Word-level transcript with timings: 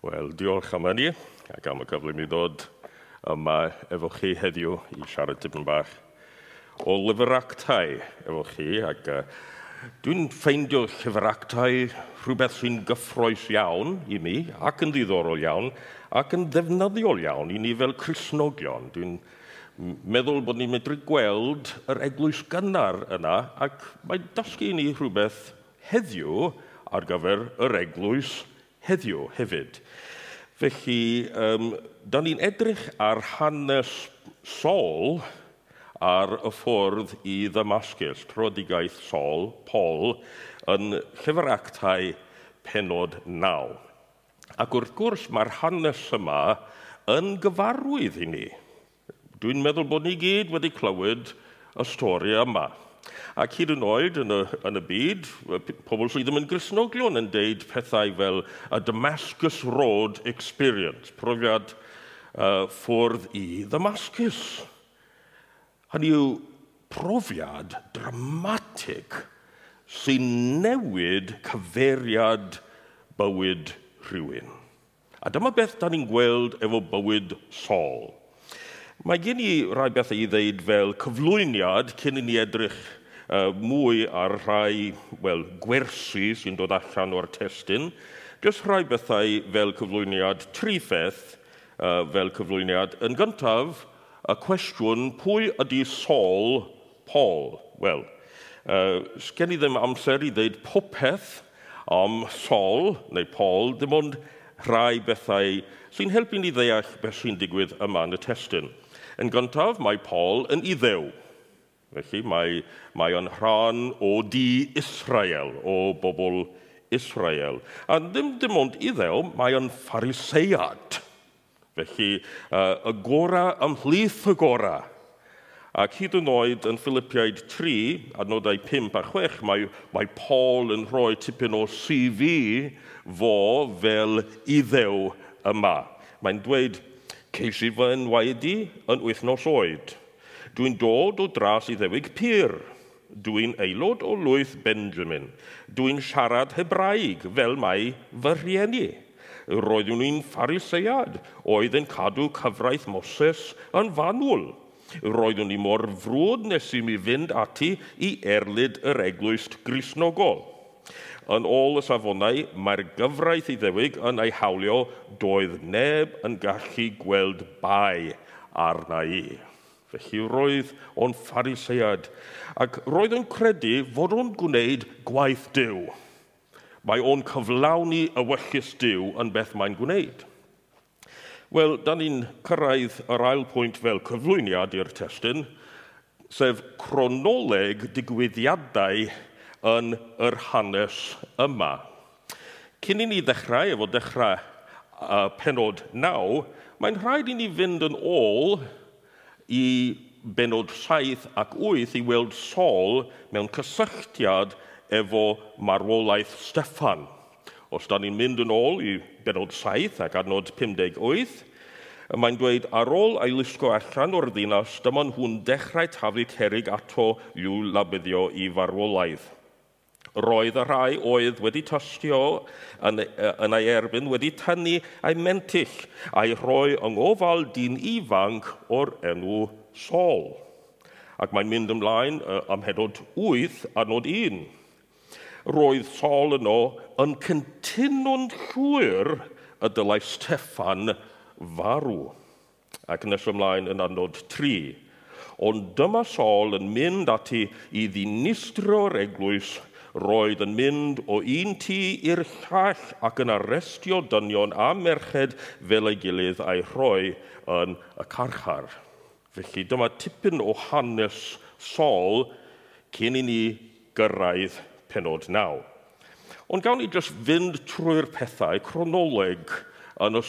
Wel, 0.00 0.30
diolch 0.32 0.70
am 0.72 0.86
hynny 0.88 1.10
ac 1.52 1.66
am 1.68 1.82
y 1.82 1.86
cyfle 1.90 2.14
mi 2.16 2.24
ddod 2.24 2.62
yma 3.28 3.56
efo 3.92 4.08
chi 4.14 4.30
heddiw 4.32 4.78
i 4.96 5.04
siarad 5.04 5.42
tipyn 5.42 5.66
bach 5.68 5.90
o 6.88 6.94
lyfractau 7.02 7.98
efo 8.00 8.44
chi 8.48 8.78
ac 8.80 9.10
uh, 9.12 9.18
dwi'n 10.00 10.30
ffeindio 10.32 10.86
llyfractau 10.86 11.82
rhywbeth 12.22 12.56
sy'n 12.62 12.78
gyffroes 12.88 13.44
iawn 13.52 13.98
i 14.08 14.16
mi 14.24 14.38
ac 14.70 14.86
yn 14.86 14.94
ddiddorol 14.94 15.44
iawn 15.44 15.68
ac 16.22 16.32
yn 16.38 16.46
ddefnyddiol 16.54 17.20
iawn 17.26 17.52
i 17.52 17.60
ni 17.60 17.76
fel 17.76 17.92
Cresnogion. 18.00 18.88
Dwi'n 18.96 19.18
meddwl 20.08 20.40
bod 20.46 20.62
ni'n 20.62 20.72
medru 20.78 20.96
gweld 21.12 21.74
yr 21.92 22.00
eglwys 22.08 22.40
gynnar 22.48 23.02
yna 23.18 23.36
ac 23.68 23.84
mae 24.08 24.24
dysgu 24.32 24.72
i 24.72 24.78
ni 24.80 24.88
rhywbeth 24.94 25.50
heddiw 25.92 26.54
ar 26.88 27.04
gyfer 27.12 27.50
yr 27.60 27.82
eglwys 27.84 28.38
heddiw 28.86 29.28
hefyd. 29.36 29.80
Felly, 30.60 31.28
um, 31.32 31.74
da 32.04 32.20
ni'n 32.20 32.40
edrych 32.44 32.82
ar 33.00 33.22
hanes 33.38 33.92
Saul 34.44 35.20
ar 36.00 36.38
y 36.40 36.50
ffordd 36.52 37.14
i 37.28 37.36
ddymasgus, 37.52 38.24
trodigaeth 38.28 38.98
Saul, 39.04 39.50
Paul, 39.68 40.18
yn 40.68 40.96
llyfr 41.22 41.50
actau 41.52 42.12
penod 42.64 43.18
9. 43.24 43.76
Ac 44.60 44.76
wrth 44.76 44.94
gwrs 44.96 45.28
mae'r 45.32 45.52
hanes 45.60 46.02
yma 46.16 46.40
yn 47.10 47.34
gyfarwydd 47.42 48.20
i 48.20 48.28
ni. 48.28 48.46
Dwi'n 49.40 49.62
meddwl 49.64 49.88
bod 49.88 50.04
ni 50.04 50.16
gyd 50.20 50.52
wedi 50.52 50.72
clywed 50.76 51.32
y 51.32 51.86
stori 51.88 52.34
yma. 52.36 52.68
Ac 53.40 53.56
hyd 53.60 53.72
yn 53.74 53.84
oed 53.86 54.18
yn 54.20 54.34
y, 54.34 54.40
yn 54.68 54.80
y 54.80 54.82
byd, 54.84 55.28
pobl 55.86 56.10
sydd 56.10 56.26
ddim 56.28 56.40
yn 56.42 56.48
grisnoglion 56.50 57.20
yn 57.20 57.30
deud 57.32 57.64
pethau 57.70 58.12
fel 58.18 58.42
a 58.70 58.80
Damascus 58.82 59.62
Road 59.64 60.20
Experience, 60.28 61.14
profiad 61.20 61.74
uh, 62.34 62.66
ffwrdd 62.68 63.28
i 63.38 63.64
Damascus. 63.70 64.40
Hynny 65.94 66.12
yw 66.14 66.30
profiad 66.90 67.78
dramatig 67.94 69.22
sy'n 69.90 70.60
newid 70.62 71.36
cyferiad 71.46 72.60
bywyd 73.18 73.74
rhywun. 74.10 74.50
A 75.20 75.30
dyma 75.32 75.52
beth 75.54 75.78
da 75.80 75.90
ni'n 75.90 76.06
gweld 76.08 76.56
efo 76.64 76.80
bywyd 76.92 77.34
Saul. 77.52 78.10
Mae 79.00 79.16
gen 79.16 79.38
i 79.40 79.62
rai 79.72 79.86
bethau 79.96 80.18
i 80.20 80.26
ddeud 80.28 80.58
fel 80.66 80.90
cyflwyniad 81.00 81.94
cyn 81.96 82.20
i 82.20 82.22
ni 82.26 82.34
edrych 82.36 82.74
uh, 83.32 83.48
mwy 83.56 84.02
ar 84.04 84.34
rhai 84.42 84.90
well, 85.24 85.40
gwersi 85.62 86.34
sy'n 86.36 86.58
dod 86.58 86.74
allan 86.76 87.14
o'r 87.16 87.30
testyn. 87.32 87.86
Jyst 88.44 88.66
rhai 88.68 88.82
bethau 88.90 89.38
fel 89.54 89.72
cyflwyniad 89.78 90.44
tri 90.52 90.76
uh, 90.76 91.14
fel 92.12 92.32
cyflwyniad. 92.36 92.98
Yn 93.00 93.16
gyntaf, 93.16 93.86
y 94.28 94.36
cwestiwn 94.44 95.14
pwy 95.22 95.48
ydy 95.64 95.80
Saul 95.88 96.66
Paul? 97.08 97.56
Wel, 97.80 98.04
uh, 98.68 99.00
sgen 99.16 99.56
i 99.56 99.60
ddim 99.62 99.80
amser 99.80 100.20
i 100.20 100.28
ddeud 100.28 100.60
popeth 100.66 101.38
am 101.88 102.26
Saul 102.28 102.98
neu 103.08 103.24
Paul, 103.32 103.72
dim 103.80 103.96
ond 103.96 104.20
rhai 104.68 105.00
bethau 105.00 105.62
sy'n 105.88 106.12
helpu 106.12 106.36
ni 106.36 106.52
ddeall 106.52 106.94
beth 107.00 107.22
sy'n 107.22 107.40
digwydd 107.40 107.78
yma 107.80 108.04
yn 108.04 108.20
y 108.20 108.22
testyn. 108.28 108.68
Yn 109.20 109.28
gyntaf, 109.32 109.80
mae 109.82 109.98
Paul 110.00 110.46
yn 110.52 110.62
iddew. 110.64 111.10
Felly 111.90 112.22
mae, 112.22 112.60
mae 112.96 113.16
o'n 113.18 113.28
rhan 113.40 113.90
o 114.00 114.20
di 114.22 114.70
Israel, 114.78 115.52
o 115.66 115.92
bobl 116.00 116.44
Israel. 116.94 117.58
A 117.90 117.98
ddim 118.00 118.36
dim 118.40 118.56
ond 118.56 118.78
iddew, 118.80 119.24
mae 119.36 119.56
o'n 119.58 119.68
phariseiad. 119.88 121.00
Felly, 121.76 122.14
uh, 122.50 122.78
y 122.88 122.94
gora 123.04 123.44
ymhlith 123.66 124.24
y 124.30 124.36
gora. 124.38 124.78
Ac 125.70 126.00
hyd 126.00 126.16
yn 126.18 126.26
oed 126.30 126.64
yn 126.66 126.78
Philippiaid 126.82 127.44
3, 127.52 127.74
adnodau 128.22 128.58
5 128.66 128.96
a 128.98 129.04
6, 129.06 129.36
mae, 129.46 129.68
mae 129.94 130.08
Paul 130.16 130.72
yn 130.74 130.82
rhoi 130.88 131.14
tipyn 131.22 131.54
o 131.54 131.62
CV 131.70 132.30
fo 133.04 133.68
fel 133.82 134.24
iddew 134.50 135.12
yma. 135.46 135.76
Mae'n 136.24 136.40
dweud 136.42 136.80
Ceis 137.36 137.60
i 137.62 137.70
fy 137.74 137.92
enwaedu 137.94 138.54
yn 138.90 139.02
wythnos 139.06 139.46
oed. 139.50 139.94
Dwi'n 140.58 140.76
dod 140.80 141.20
o 141.22 141.28
dras 141.30 141.68
i 141.70 141.76
ddewig 141.78 142.10
pyr. 142.18 142.56
Dwi'n 143.10 143.56
aelod 143.62 144.02
o 144.06 144.16
lwyth 144.18 144.56
Benjamin. 144.64 145.28
Dwi'n 145.70 146.02
siarad 146.02 146.56
Hebraeg 146.58 147.26
fel 147.36 147.56
mae 147.58 147.92
fy 148.10 148.34
rhieni. 148.40 148.88
Roeddwn 149.50 150.02
i'n 150.06 150.20
phariseiad 150.32 151.18
oedd 151.54 151.78
yn 151.78 151.88
cadw 151.90 152.28
cyfraith 152.36 152.86
Moses 152.90 153.50
yn 153.78 153.90
fanwl. 153.94 154.50
Roeddwn 155.02 155.54
i 155.54 155.58
mor 155.58 155.86
frwd 156.02 156.48
nes 156.50 156.70
i 156.74 156.82
mi 156.86 156.96
fynd 156.98 157.34
ati 157.34 157.76
i 158.02 158.16
erlyd 158.36 158.82
yr 158.90 159.02
eglwys 159.06 159.46
grisnogol 159.66 160.42
yn 161.30 161.46
ôl 161.46 161.78
y 161.78 161.84
safonau, 161.86 162.42
mae'r 162.54 162.82
gyfraith 162.98 163.50
i 163.52 163.56
ddewig 163.60 163.98
yn 164.06 164.18
ei 164.22 164.32
hawlio 164.34 164.82
doedd 165.22 165.60
neb 165.62 166.16
yn 166.26 166.36
gallu 166.42 166.88
gweld 166.98 167.44
bai 167.62 168.16
arna 168.58 169.04
i. 169.06 169.24
Felly 169.90 170.22
roedd 170.30 170.72
o'n 170.98 171.14
phariseiad 171.26 172.08
ac 172.62 172.80
roedd 172.86 173.14
o'n 173.16 173.26
credu 173.30 173.80
fod 173.94 174.14
o'n 174.14 174.32
gwneud 174.38 174.86
gwaith 175.06 175.48
diw. 175.54 175.86
Mae 176.86 177.02
o'n 177.04 177.22
cyflawni 177.28 178.04
y 178.16 178.26
wellus 178.26 178.74
diw 178.80 179.10
yn 179.20 179.32
beth 179.34 179.54
mae'n 179.58 179.78
gwneud. 179.78 180.26
Wel, 181.50 181.80
da 181.82 181.96
ni'n 181.98 182.22
cyrraedd 182.46 183.00
yr 183.10 183.24
ail 183.26 183.42
pwynt 183.50 183.78
fel 183.82 183.98
cyflwyniad 184.06 184.76
i'r 184.78 184.92
testyn, 184.94 185.42
sef 186.30 186.62
cronoleg 186.78 187.88
digwyddiadau 187.96 189.08
yn 189.66 189.94
yr 190.22 190.36
hanes 190.50 190.98
yma. 191.40 191.78
Cyn 192.80 193.04
i 193.04 193.06
ni 193.10 193.20
ddechrau, 193.20 193.74
efo 193.74 193.88
dechrau 193.90 194.38
uh, 194.38 195.28
penod 195.40 195.82
naw, 195.92 196.44
mae'n 196.80 197.00
rhaid 197.02 197.28
i 197.28 197.36
ni 197.36 197.48
fynd 197.52 197.84
yn 197.84 197.98
ôl 197.98 198.60
i 199.52 199.64
benod 200.24 200.72
saith 200.72 201.26
ac 201.40 201.52
wyth 201.60 201.96
i 201.96 202.02
weld 202.04 202.32
Saul 202.36 203.04
mewn 203.32 203.50
cysylltiad 203.52 204.56
efo 204.92 205.24
marwolaeth 205.60 206.32
Steffan. 206.40 207.06
Os 207.70 207.86
da 207.86 208.00
ni'n 208.00 208.16
mynd 208.16 208.40
yn 208.42 208.52
ôl 208.52 208.80
i 208.82 208.96
benod 209.24 209.52
7 209.54 210.00
ac 210.06 210.16
adnod 210.18 210.50
58, 210.58 211.44
mae'n 212.18 212.38
dweud 212.40 212.64
ar 212.74 212.90
ôl 212.90 213.20
ei 213.22 213.30
lusgo 213.30 213.70
allan 213.76 214.16
o'r 214.18 214.32
ddinas, 214.32 214.80
dyma 214.82 215.04
nhw'n 215.06 215.36
dechrau 215.46 215.86
taflu 215.94 216.24
cerig 216.32 216.72
ato 216.72 217.12
yw 217.38 217.60
labuddio 217.70 218.26
i 218.34 218.48
farwolaeth. 218.56 219.28
Roedd 220.10 220.56
y 220.58 220.62
rhai 220.66 220.96
oedd 221.06 221.38
wedi 221.44 221.62
tostio 221.62 222.20
yn, 222.82 222.98
yn 223.30 223.54
ei 223.54 223.68
erbyn 223.70 224.08
wedi 224.10 224.32
tynnu 224.34 224.80
ei 225.06 225.14
mentill 225.14 225.76
a'i 226.18 226.34
rhoi 226.34 226.74
yng 226.74 226.96
ngofal 226.96 227.46
dyn 227.54 227.78
ifanc 227.78 228.48
o'r 228.74 228.96
enw 229.12 229.44
Sol. 229.70 230.32
Ac 231.22 231.30
mae'n 231.36 231.46
mynd 231.52 231.70
ymlaen 231.70 232.18
am 232.50 232.64
hedod 232.66 232.98
8 233.14 233.62
a 233.78 233.84
nod 233.86 234.08
1. 234.10 234.40
Roedd 235.54 235.86
Sol 235.94 236.34
yno 236.40 236.58
yn 236.98 237.14
cyntynwn 237.22 238.26
llwyr 238.34 239.14
y 239.62 239.70
dylai 239.76 240.00
Steffan 240.02 240.96
farw. 241.38 242.10
Ac 242.90 243.06
nes 243.06 243.30
ymlaen 243.30 243.70
yn 243.70 243.84
anod 243.84 244.24
3 244.32 244.88
ond 245.40 245.70
dyma 245.78 246.02
Sol 246.04 246.58
yn 246.58 246.66
mynd 246.74 247.08
ati 247.08 247.46
i 247.72 247.86
ddinistro'r 247.88 248.90
o'r 248.90 248.98
eglwys 249.06 249.54
roedd 249.94 250.42
yn 250.44 250.54
mynd 250.58 251.00
o 251.10 251.18
un 251.20 251.56
tŷ 251.62 251.78
i'r 252.06 252.22
llall 252.22 252.84
ac 253.06 253.22
yn 253.24 253.32
arestio 253.34 254.00
dynion 254.12 254.54
a 254.54 254.70
merched 254.78 255.34
fel 255.58 255.90
ei 255.90 255.98
gilydd 256.02 256.42
a'i 256.44 256.62
rhoi 256.72 257.14
yn 257.50 257.74
y 257.74 258.06
carchar. 258.12 258.70
Felly 259.34 259.64
dyma 259.66 259.90
tipyn 259.98 260.42
o 260.42 260.54
hanes 260.68 261.38
Saul 261.60 262.28
cyn 262.94 263.18
i 263.18 263.24
ni 263.26 263.42
gyrraedd 263.98 264.56
penod 264.90 265.28
naw. 265.30 265.60
Ond 266.50 266.64
gawn 266.66 266.80
ni 266.82 266.88
jyst 266.90 267.14
fynd 267.26 267.60
trwy'r 267.70 268.08
pethau 268.14 268.58
cronoleg 268.66 269.52
yn 270.02 270.16
y, 270.18 270.22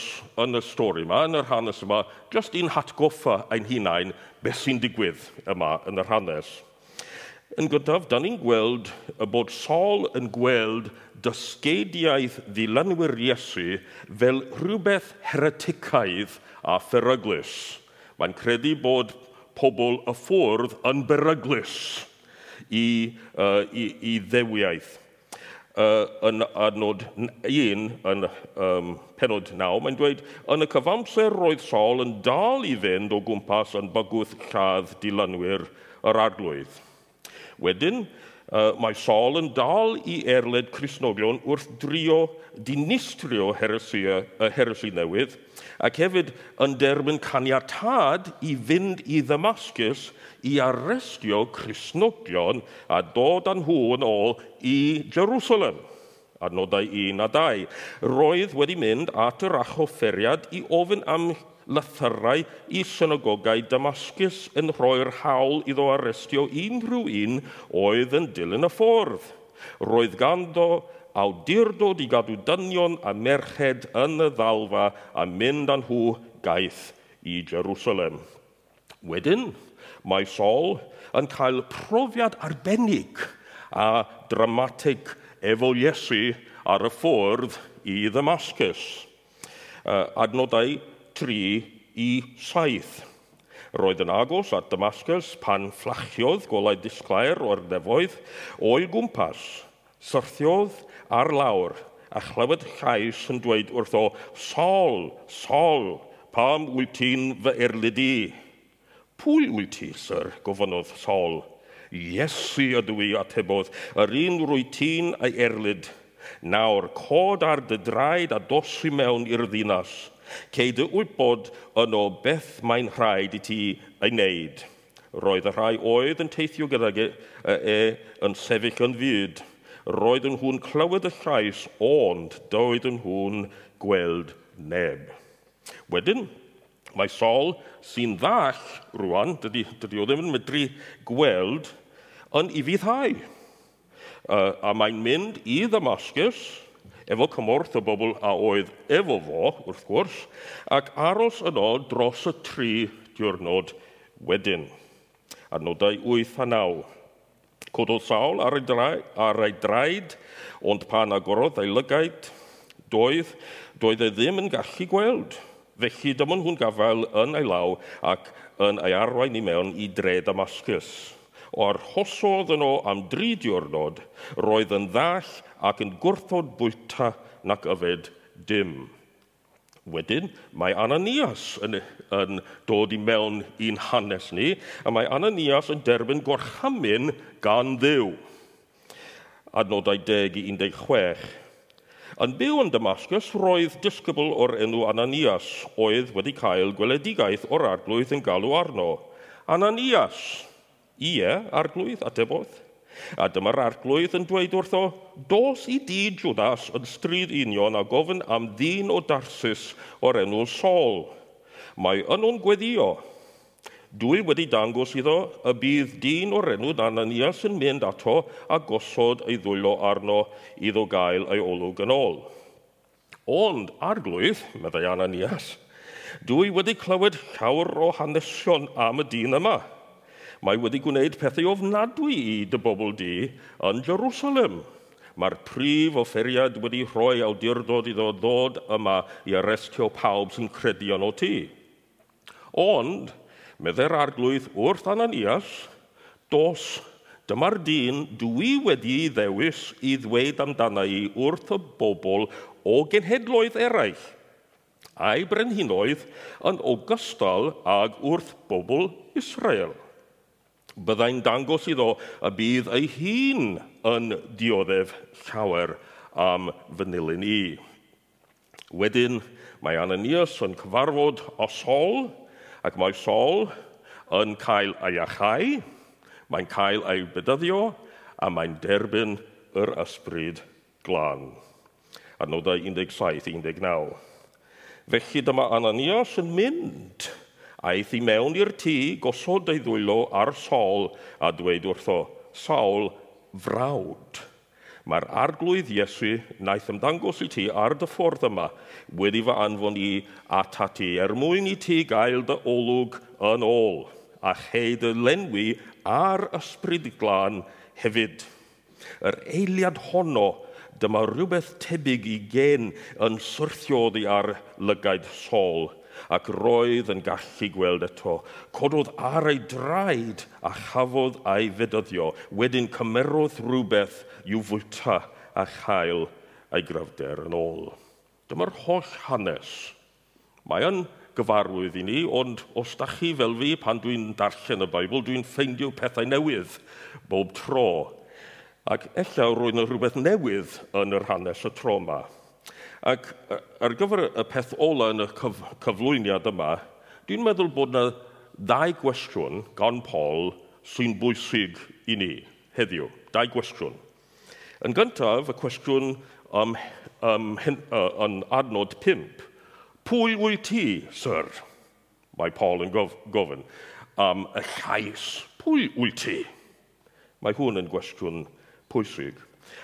yn 0.43 0.57
y 0.57 0.61
stori 0.65 1.05
yma, 1.05 1.23
yn 1.25 1.39
yr 1.39 1.47
hanes 1.49 1.79
yma, 1.85 2.03
jyst 2.33 2.57
un 2.59 2.69
hatgoffa 2.75 3.45
ein 3.53 3.65
hunain 3.69 4.11
beth 4.43 4.59
sy'n 4.61 4.81
digwydd 4.83 5.29
yma 5.49 5.77
yn 5.89 6.01
yr 6.01 6.09
hanes. 6.11 6.51
Yn 7.59 7.67
gyntaf, 7.67 8.05
da 8.07 8.15
ni'n 8.21 8.37
gweld 8.39 8.87
y 9.19 9.25
bod 9.27 9.49
Saul 9.51 10.05
yn 10.15 10.29
gweld 10.31 10.85
dysgeidiaeth 11.25 12.37
ddilanwyr 12.47 13.11
Iesu 13.19 13.81
fel 14.07 14.37
rhywbeth 14.55 15.09
hereticaidd 15.33 16.37
a 16.63 16.77
pheryglus. 16.79 17.81
Mae'n 18.15 18.35
credu 18.39 18.71
bod 18.79 19.11
pobl 19.59 19.99
y 20.07 20.13
ffwrdd 20.15 20.77
yn 20.87 21.01
beryglus 21.09 21.73
i, 22.71 22.85
uh, 23.35 23.67
i, 23.67 23.89
i 23.99 24.13
ddewiaeth. 24.31 24.93
Uh, 25.71 26.07
yn 26.27 26.45
adnod 26.55 27.03
1, 27.47 27.83
yn 28.13 28.27
um, 28.27 28.93
penod 29.19 29.51
9, 29.51 29.81
mae'n 29.83 29.99
dweud, 29.99 30.23
yn 30.51 30.63
y 30.63 30.69
cyfamser 30.71 31.35
roedd 31.35 31.63
Saul 31.65 32.05
yn 32.05 32.15
dal 32.23 32.63
i 32.67 32.77
fynd 32.79 33.11
o 33.15 33.19
gwmpas 33.27 33.75
yn 33.79 33.91
bygwth 33.91 34.37
lladd 34.47 34.95
dilynwyr 35.03 35.67
yr 36.07 36.21
arglwydd. 36.27 36.79
Wedyn, 37.61 38.05
uh, 38.51 38.71
mae 38.81 38.95
Saul 38.97 39.39
yn 39.41 39.51
dal 39.55 39.95
i 40.09 40.21
erled 40.29 40.71
Crisnogion 40.73 41.39
wrth 41.45 41.69
drio 41.81 42.23
dinistrio 42.57 43.51
heresia, 43.55 44.23
y 44.41 44.49
heresi 44.55 44.91
newydd, 44.95 45.37
ac 45.81 46.01
hefyd 46.01 46.33
yn 46.61 46.75
derbyn 46.81 47.21
caniatad 47.21 48.33
i 48.41 48.55
fynd 48.57 49.05
i 49.05 49.21
ddymasgus 49.23 50.09
i 50.47 50.57
arestio 50.63 51.45
Crisnogion 51.53 52.63
a 52.89 53.03
dod 53.15 53.47
â 53.51 53.55
nhw 53.61 53.79
yn 53.97 54.05
ôl 54.07 54.37
i 54.65 54.77
Jerusalem 55.13 55.79
adnodau 56.41 56.81
1 56.81 57.21
a 57.21 57.29
2. 57.29 57.65
Roedd 58.09 58.55
wedi 58.57 58.75
mynd 58.79 59.13
at 59.13 59.45
yr 59.45 59.59
achofferiad 59.61 60.49
i 60.57 60.63
ofyn 60.73 61.05
am 61.09 61.31
lythyrau 61.71 62.43
i 62.69 62.83
synagogau 62.87 63.63
Damascus 63.71 64.45
yn 64.59 64.73
rhoi'r 64.75 65.11
hawl 65.21 65.61
iddo 65.69 65.89
arestio 65.93 66.47
unrhyw 66.47 67.07
un 67.23 67.39
oedd 67.83 68.15
yn 68.17 68.29
dilyn 68.35 68.67
y 68.67 68.71
ffordd. 68.71 69.23
Roedd 69.85 70.17
ganddo 70.19 70.83
awdurdod 71.17 72.01
i 72.01 72.07
gadw 72.11 72.37
dynion 72.47 72.97
a 73.07 73.13
merched 73.13 73.87
yn 73.97 74.19
y 74.23 74.29
ddalfa 74.35 74.91
a 75.13 75.25
mynd 75.27 75.71
â 75.71 75.79
nhw 75.81 76.15
gaeth 76.45 76.91
i 77.27 77.41
Jerusalem. 77.47 78.19
Wedyn, 79.01 79.51
mae 80.03 80.25
Saul 80.29 80.79
yn 81.17 81.27
cael 81.31 81.63
profiad 81.71 82.37
arbennig 82.43 83.19
a 83.71 84.05
dramatig 84.31 85.13
efo 85.41 85.71
Iesu 85.77 86.31
ar 86.67 86.85
y 86.85 86.91
ffordd 86.93 87.57
i 87.87 88.05
Ddamascus. 88.09 88.81
Uh, 89.81 90.05
adnodau 90.21 90.75
3 91.21 91.37
i 92.01 92.09
7. 92.41 92.81
Roedd 93.77 94.01
yn 94.01 94.09
agos 94.09 94.49
at 94.57 94.71
Damascus 94.73 95.35
pan 95.43 95.69
fflachiodd 95.69 96.47
golau 96.49 96.73
disglair 96.81 97.37
o'r 97.45 97.61
nefoedd 97.69 98.15
o'i 98.57 98.87
gwmpas, 98.89 99.43
syrthiodd 100.01 100.79
ar 101.13 101.29
lawr 101.29 101.77
a 102.09 102.23
chlywed 102.25 102.65
llais 102.79 103.19
yn 103.31 103.39
dweud 103.43 103.69
wrtho, 103.69 104.07
Sol, 104.33 105.11
Sol, 105.29 106.01
pam 106.33 106.71
wyt 106.73 106.97
ti'n 106.97 107.35
fy 107.45 107.53
erlyd 107.67 108.01
i? 108.01 108.15
Pwy 109.21 109.51
wyt 109.53 109.77
ti, 109.77 109.91
syr, 109.93 110.33
gofynodd 110.43 110.89
Sol. 110.99 111.43
Iesu 111.93 112.71
ydw 112.79 112.97
i 113.05 113.11
atebodd, 113.19 113.69
yr 113.99 114.15
un 114.25 114.41
rwy 114.41 114.65
ti'n 114.73 115.13
ei 115.21 115.37
erlyd. 115.45 115.85
Nawr 116.41 116.89
cod 116.97 117.45
ar 117.45 117.61
dy 117.69 117.77
draed 117.77 118.33
a 118.33 118.41
dosi 118.41 118.89
mewn 118.89 119.29
i'r 119.29 119.45
ddinas. 119.45 119.93
Ceid 120.55 120.81
y 120.81 120.87
wybod 120.91 121.49
yno 121.83 122.03
beth 122.23 122.59
mae'n 122.67 122.91
rhaid 122.95 123.37
i 123.37 123.41
ti 123.43 123.61
ei 124.01 124.13
wneud. 124.13 124.65
Roedd 125.23 125.49
y 125.49 125.55
rhai 125.55 125.73
oedd 125.77 126.21
yn 126.23 126.31
teithio 126.31 126.69
gyda 126.71 126.91
e, 126.95 127.07
e, 127.43 127.55
e 127.55 127.79
yn 128.25 128.35
sefyll 128.37 128.85
yn 128.87 128.95
fyd. 128.99 129.41
Roedd 129.97 130.27
yn 130.29 130.37
hwn 130.39 130.61
clywed 130.63 131.07
y 131.09 131.11
llais, 131.21 131.65
ond 131.83 132.37
doedd 132.53 132.87
yn 132.87 133.01
hwn 133.03 133.47
gweld 133.81 134.35
neb. 134.55 135.09
Wedyn, 135.91 136.27
mae 136.95 137.11
sol 137.11 137.55
sy'n 137.85 138.15
ddall 138.19 138.61
rwan, 138.99 139.35
dydy, 139.43 139.65
dydy 139.81 140.01
o 140.01 140.07
ddim 140.07 140.25
yn 140.25 140.33
medru 140.35 140.65
gweld, 141.07 141.71
yn 142.37 142.51
i 142.55 142.63
fyddhau. 142.67 143.15
Uh, 144.31 144.53
a 144.63 144.73
mae'n 144.77 144.99
mynd 145.03 145.41
i 145.49 145.63
Ddamascus, 145.67 146.39
efo 147.09 147.27
cymorth 147.33 147.77
y 147.77 147.83
bobl 147.85 148.15
a 148.21 148.33
oedd 148.35 148.71
efo 148.91 149.17
fo, 149.25 149.43
wrth 149.65 149.85
gwrs, 149.87 150.17
ac 150.71 150.91
aros 150.95 151.41
yno 151.45 151.69
dros 151.89 152.25
y 152.29 152.33
tri 152.45 152.73
diwrnod 153.17 153.73
wedyn. 154.27 154.67
Adnodau 155.51 155.97
8 156.17 156.41
a 156.43 156.47
9. 156.47 156.83
Cododd 157.71 158.03
Sawl 158.03 158.41
ar 158.43 158.57
ei, 158.57 158.65
draed, 158.67 159.03
ar 159.15 159.39
ei 159.45 159.55
draed, 159.63 160.17
ond 160.61 160.83
pan 160.91 161.15
agorodd 161.15 161.61
ei 161.61 161.71
lygaid, 161.71 162.27
doedd, 162.91 163.31
doedd 163.79 164.03
e 164.03 164.11
ddim 164.11 164.43
yn 164.43 164.51
gallu 164.51 164.87
gweld. 164.91 165.37
Felly 165.81 166.13
dyma 166.17 166.37
nhw'n 166.37 166.59
gafael 166.59 167.07
yn 167.23 167.37
ei 167.39 167.47
law 167.47 167.77
ac 168.05 168.29
yn 168.61 168.81
ei 168.85 168.93
arwain 168.93 169.37
i 169.39 169.41
mewn 169.43 169.71
i 169.79 169.87
dre 169.87 170.19
Damascus 170.25 170.91
o 171.51 171.67
arhosodd 171.67 172.53
yno 172.55 172.79
am 172.87 173.05
dri 173.11 173.33
diwrnod, 173.39 173.99
roedd 174.39 174.73
yn 174.75 174.87
ddall 174.93 175.29
ac 175.67 175.83
yn 175.83 175.93
gwrthod 176.01 176.55
bwyta 176.59 177.11
nac 177.47 177.67
yfed 177.69 178.11
dim. 178.47 178.89
Wedyn, 179.91 180.29
mae 180.53 180.75
Ananias 180.77 181.55
yn, 181.65 181.79
yn 182.13 182.41
dod 182.69 182.91
i 182.93 182.99
mewn 183.01 183.41
i'n 183.57 183.79
hanes 183.89 184.29
ni, 184.35 184.53
a 184.85 184.93
mae 184.93 185.09
Ananias 185.09 185.71
yn 185.73 185.81
derbyn 185.87 186.21
gorchamin 186.23 187.09
gan 187.41 187.79
ddiw. 187.81 188.11
Adnodau 189.57 189.97
10 190.07 190.37
i 190.37 190.53
16. 190.53 191.25
Yn 192.21 192.35
byw 192.37 192.61
yn 192.61 192.69
Damascus, 192.69 193.31
roedd 193.33 193.79
disgybl 193.81 194.29
o'r 194.37 194.53
enw 194.61 194.85
Ananias, 194.91 195.49
oedd 195.81 196.13
wedi 196.13 196.35
cael 196.37 196.75
gweledigaeth 196.77 197.47
o'r 197.49 197.65
arglwydd 197.73 198.13
yn 198.13 198.21
galw 198.23 198.53
arno. 198.59 198.89
Ananias, 199.49 200.21
Ie, 201.01 201.29
arglwydd 201.49 202.03
atebodd. 202.05 202.51
A 203.17 203.25
dyma'r 203.31 203.57
arglwydd 203.63 204.13
yn 204.19 204.27
dweud 204.29 204.53
wrtho, 204.53 204.81
dos 205.31 205.63
i 205.71 205.79
di 205.87 206.11
Judas 206.13 206.67
yn 206.77 206.85
stryd 206.85 207.31
union 207.33 207.77
a 207.79 207.81
gofyn 207.87 208.21
am 208.29 208.51
ddyn 208.59 208.91
o 208.93 208.99
darsus 209.09 209.71
o'r 210.05 210.21
enw 210.21 210.43
Sol. 210.45 211.07
Mae 211.81 212.03
ynnw'n 212.05 212.37
gweddio. 212.43 212.91
Dwi 214.01 214.21
wedi 214.27 214.45
dangos 214.51 214.93
iddo 214.95 215.15
y 215.47 215.55
bydd 215.63 215.97
dyn 216.03 216.37
o'r 216.37 216.53
enw 216.53 216.75
Ananias 216.85 217.41
yn 217.49 217.57
mynd 217.59 217.83
ato 217.87 218.21
a 218.47 218.61
gosod 218.69 219.25
ei 219.25 219.41
ddwylo 219.41 219.73
arno 219.89 220.21
iddo 220.61 220.85
gael 220.85 221.25
ei 221.33 221.41
olwg 221.41 221.81
yn 221.83 221.91
ôl. 221.97 222.21
Ond 223.25 223.73
arglwydd, 223.81 224.39
meddai 224.61 224.85
Ananias, 224.93 225.55
dwi 226.27 226.53
wedi 226.53 226.77
clywed 226.77 227.17
llawer 227.33 227.73
o 227.89 227.91
hanesion 227.97 228.69
am 228.77 229.01
y 229.01 229.09
dyn 229.09 229.41
yma– 229.41 229.59
Mae 230.41 230.57
wedi 230.61 230.81
gwneud 230.81 231.17
pethau 231.21 231.51
ofnadwy 231.51 232.17
i 232.17 232.37
dy 232.49 232.59
bobl 232.61 232.93
di 232.97 233.15
yn 233.69 233.81
Jerusalem. 233.85 234.61
Mae'r 235.19 235.37
prif 235.45 235.97
offeriad 236.01 236.55
wedi 236.63 236.85
rhoi 236.87 237.21
awdurdod 237.25 237.89
iddo 237.91 238.09
ddod 238.17 238.61
yma 238.73 239.01
i 239.29 239.35
arestio 239.37 239.89
pawb 239.93 240.31
sy'n 240.33 240.49
credu 240.49 240.95
yn 240.95 241.05
o 241.05 241.11
ti. 241.13 241.35
Ond, 242.57 243.11
medde'r 243.61 243.93
arglwydd 243.99 244.49
wrth 244.55 244.89
Ananias, 244.89 245.51
dos 246.31 246.79
Dyma'r 247.29 247.55
dyn 247.63 248.01
dwi 248.19 248.57
wedi 248.65 248.95
ei 249.05 249.11
ddewis 249.13 249.59
i 249.87 249.93
ddweud 250.03 250.41
amdana 250.43 250.81
i 250.83 251.05
wrth 251.15 251.53
y 251.55 251.59
bobl 251.79 252.25
o 252.67 252.81
genhedloedd 252.91 253.55
eraill 253.55 254.01
a'i 255.01 255.23
brenhinoedd 255.29 256.03
yn 256.49 256.59
ogystal 256.73 257.53
ag 257.63 257.95
wrth 258.03 258.33
bobl 258.49 258.89
Israel 259.17 259.71
byddai'n 260.75 261.21
dangos 261.25 261.67
iddo 261.71 261.95
y 262.23 262.31
bydd 262.37 262.69
ei 262.75 262.87
hun 262.95 263.57
yn 263.87 264.15
dioddef 264.39 264.93
llawer 265.27 265.75
am 266.15 266.51
fy 266.77 266.85
i. 267.27 267.43
Wedyn 268.71 269.19
mae 269.61 269.77
Ananias 269.77 270.37
yn 270.41 270.55
cyfarfod 270.55 271.21
o 271.37 271.47
Sol, 271.51 272.09
ac 272.63 272.77
mae 272.79 272.93
Sol 272.95 273.49
yn 274.11 274.35
cael 274.39 274.73
ei 274.87 274.99
achau, 274.99 275.59
mae'n 276.31 276.47
cael 276.47 276.85
ei 276.87 277.03
bydyddio, 277.03 277.73
a 278.21 278.29
mae'n 278.29 278.57
derbyn 278.63 279.17
yr 279.57 279.73
ysbryd 279.81 280.41
glân. 280.85 281.31
Adnodau 282.21 282.59
17-19. 282.61 283.91
Felly 284.91 285.23
dyma 285.25 285.47
Ananias 285.55 286.17
yn 286.21 286.31
mynd 286.35 287.09
Aeth 287.61 287.91
i 287.93 287.99
mewn 288.01 288.33
i'r 288.39 288.55
tŷ, 288.57 288.97
gosod 289.03 289.49
ei 289.53 289.59
ddwylo 289.61 290.07
ar 290.17 290.31
Saul 290.33 290.87
a 291.21 291.29
dweud 291.29 291.67
wrtho, 291.69 291.97
Saul, 292.33 292.87
frawd. 293.37 294.21
Mae'r 294.89 295.05
arglwydd 295.23 295.69
Iesu 295.69 296.15
naeth 296.41 296.71
ymddangos 296.73 297.19
i 297.21 297.27
ti 297.29 297.43
ar 297.63 297.75
dy 297.77 297.85
ffordd 297.85 298.25
yma 298.25 298.47
wedi 298.97 299.21
fy 299.27 299.35
anfon 299.43 299.77
i 299.77 299.91
at 300.33 300.57
ati 300.65 300.95
er 301.03 301.13
mwyn 301.13 301.51
i 301.51 301.53
ti 301.53 301.83
gael 301.91 302.25
dy 302.25 302.39
olwg 302.49 302.97
yn 303.29 303.45
ôl 303.45 303.83
a 304.25 304.33
chei 304.47 304.73
dy 304.81 304.95
lenwi 304.97 305.45
ar 305.85 306.25
ysbryd 306.39 306.87
glân 306.97 307.43
hefyd. 307.83 308.25
Yr 309.05 309.19
eiliad 309.29 309.77
honno 309.91 310.31
dyma 310.81 311.05
rhywbeth 311.05 311.53
tebyg 311.61 312.09
i 312.09 312.17
gen 312.33 312.71
yn 313.05 313.21
syrthiodd 313.21 314.01
i 314.01 314.07
ar 314.09 314.33
lygaid 314.57 315.05
Saul– 315.13 315.69
ac 316.09 316.29
roedd 316.33 316.91
yn 316.93 317.03
gallu 317.05 317.49
gweld 317.53 317.85
eto. 317.85 318.19
Cododd 318.55 318.93
ar 318.97 319.29
ei 319.31 319.41
draed 319.51 320.25
a 320.41 320.53
chafodd 320.55 321.19
ei 321.35 321.51
fedyddio. 321.57 322.11
Wedyn 322.31 322.71
cymerodd 322.73 323.41
rhywbeth 323.43 324.01
i'w 324.25 324.41
fwyta 324.45 325.01
a 325.35 325.45
chael 325.59 326.07
ei 326.51 326.65
gryfder 326.67 327.25
yn 327.27 327.37
ôl. 327.37 327.69
Dyma'r 328.31 328.53
holl 328.63 328.97
hanes. 329.05 329.51
Mae 330.47 330.65
yn 330.67 330.83
gyfarwydd 331.17 331.77
i 331.79 331.83
ni, 331.85 332.01
ond 332.07 332.43
os 332.57 332.73
da 332.79 332.87
chi 332.89 333.11
fel 333.17 333.35
fi 333.39 333.55
pan 333.59 333.81
dwi'n 333.83 334.11
darllen 334.19 334.65
y 334.65 334.69
Beibl, 334.71 335.03
dwi'n 335.05 335.25
ffeindio 335.27 335.71
pethau 335.75 336.07
newydd 336.07 336.57
bob 337.11 337.33
tro. 337.37 337.67
Ac 338.71 338.87
ella 338.95 339.27
roedd 339.35 339.57
yna 339.57 339.65
rhywbeth 339.67 339.99
newydd 339.99 340.59
yn 340.77 340.95
yr 340.97 341.07
hanes 341.09 341.43
y 341.47 341.51
tro 341.57 341.79
yma. 341.81 342.03
Ac 342.81 343.11
ar 343.61 343.75
gyfer 343.77 344.07
y 344.09 344.23
peth 344.25 344.55
ola 344.57 344.87
yn 344.89 345.03
y 345.03 345.05
cyf 345.13 345.43
cyflwyniad 345.61 346.25
yma, 346.31 346.55
dwi'n 347.05 347.21
meddwl 347.21 347.51
bod 347.53 347.75
yna 347.75 347.91
ddau 348.41 348.73
gwestiwn 348.81 349.43
gan 349.59 349.83
Paul 349.85 350.31
sy'n 350.65 350.95
bwysig 350.97 351.59
i 351.85 351.99
ni 352.01 352.11
heddiw. 352.57 352.89
Dau 353.13 353.29
gwestiwn. 353.29 353.77
Yn 354.65 354.73
gyntaf, 354.77 355.29
y 355.29 355.37
cwestiwn 355.37 355.93
um, 356.33 356.57
um, 357.05 357.31
hyn, 357.45 357.61
uh, 357.69 357.87
yn 358.05 358.19
adnod 358.33 358.73
5. 358.81 359.27
Pwy 359.85 360.17
wyt 360.17 360.45
ti, 360.49 360.65
sir? 360.89 361.29
Mae 362.17 362.33
Paul 362.33 362.65
yn 362.65 362.73
gof 362.73 362.97
gofyn. 363.13 363.45
Um, 364.01 364.25
y 364.33 364.41
llais, 364.55 365.07
pwy 365.41 365.69
wyt 365.77 366.01
ti? 366.01 366.21
Mae 367.21 367.37
hwn 367.37 367.61
yn 367.61 367.69
gwestiwn 367.69 368.23
pwysig. 368.73 369.17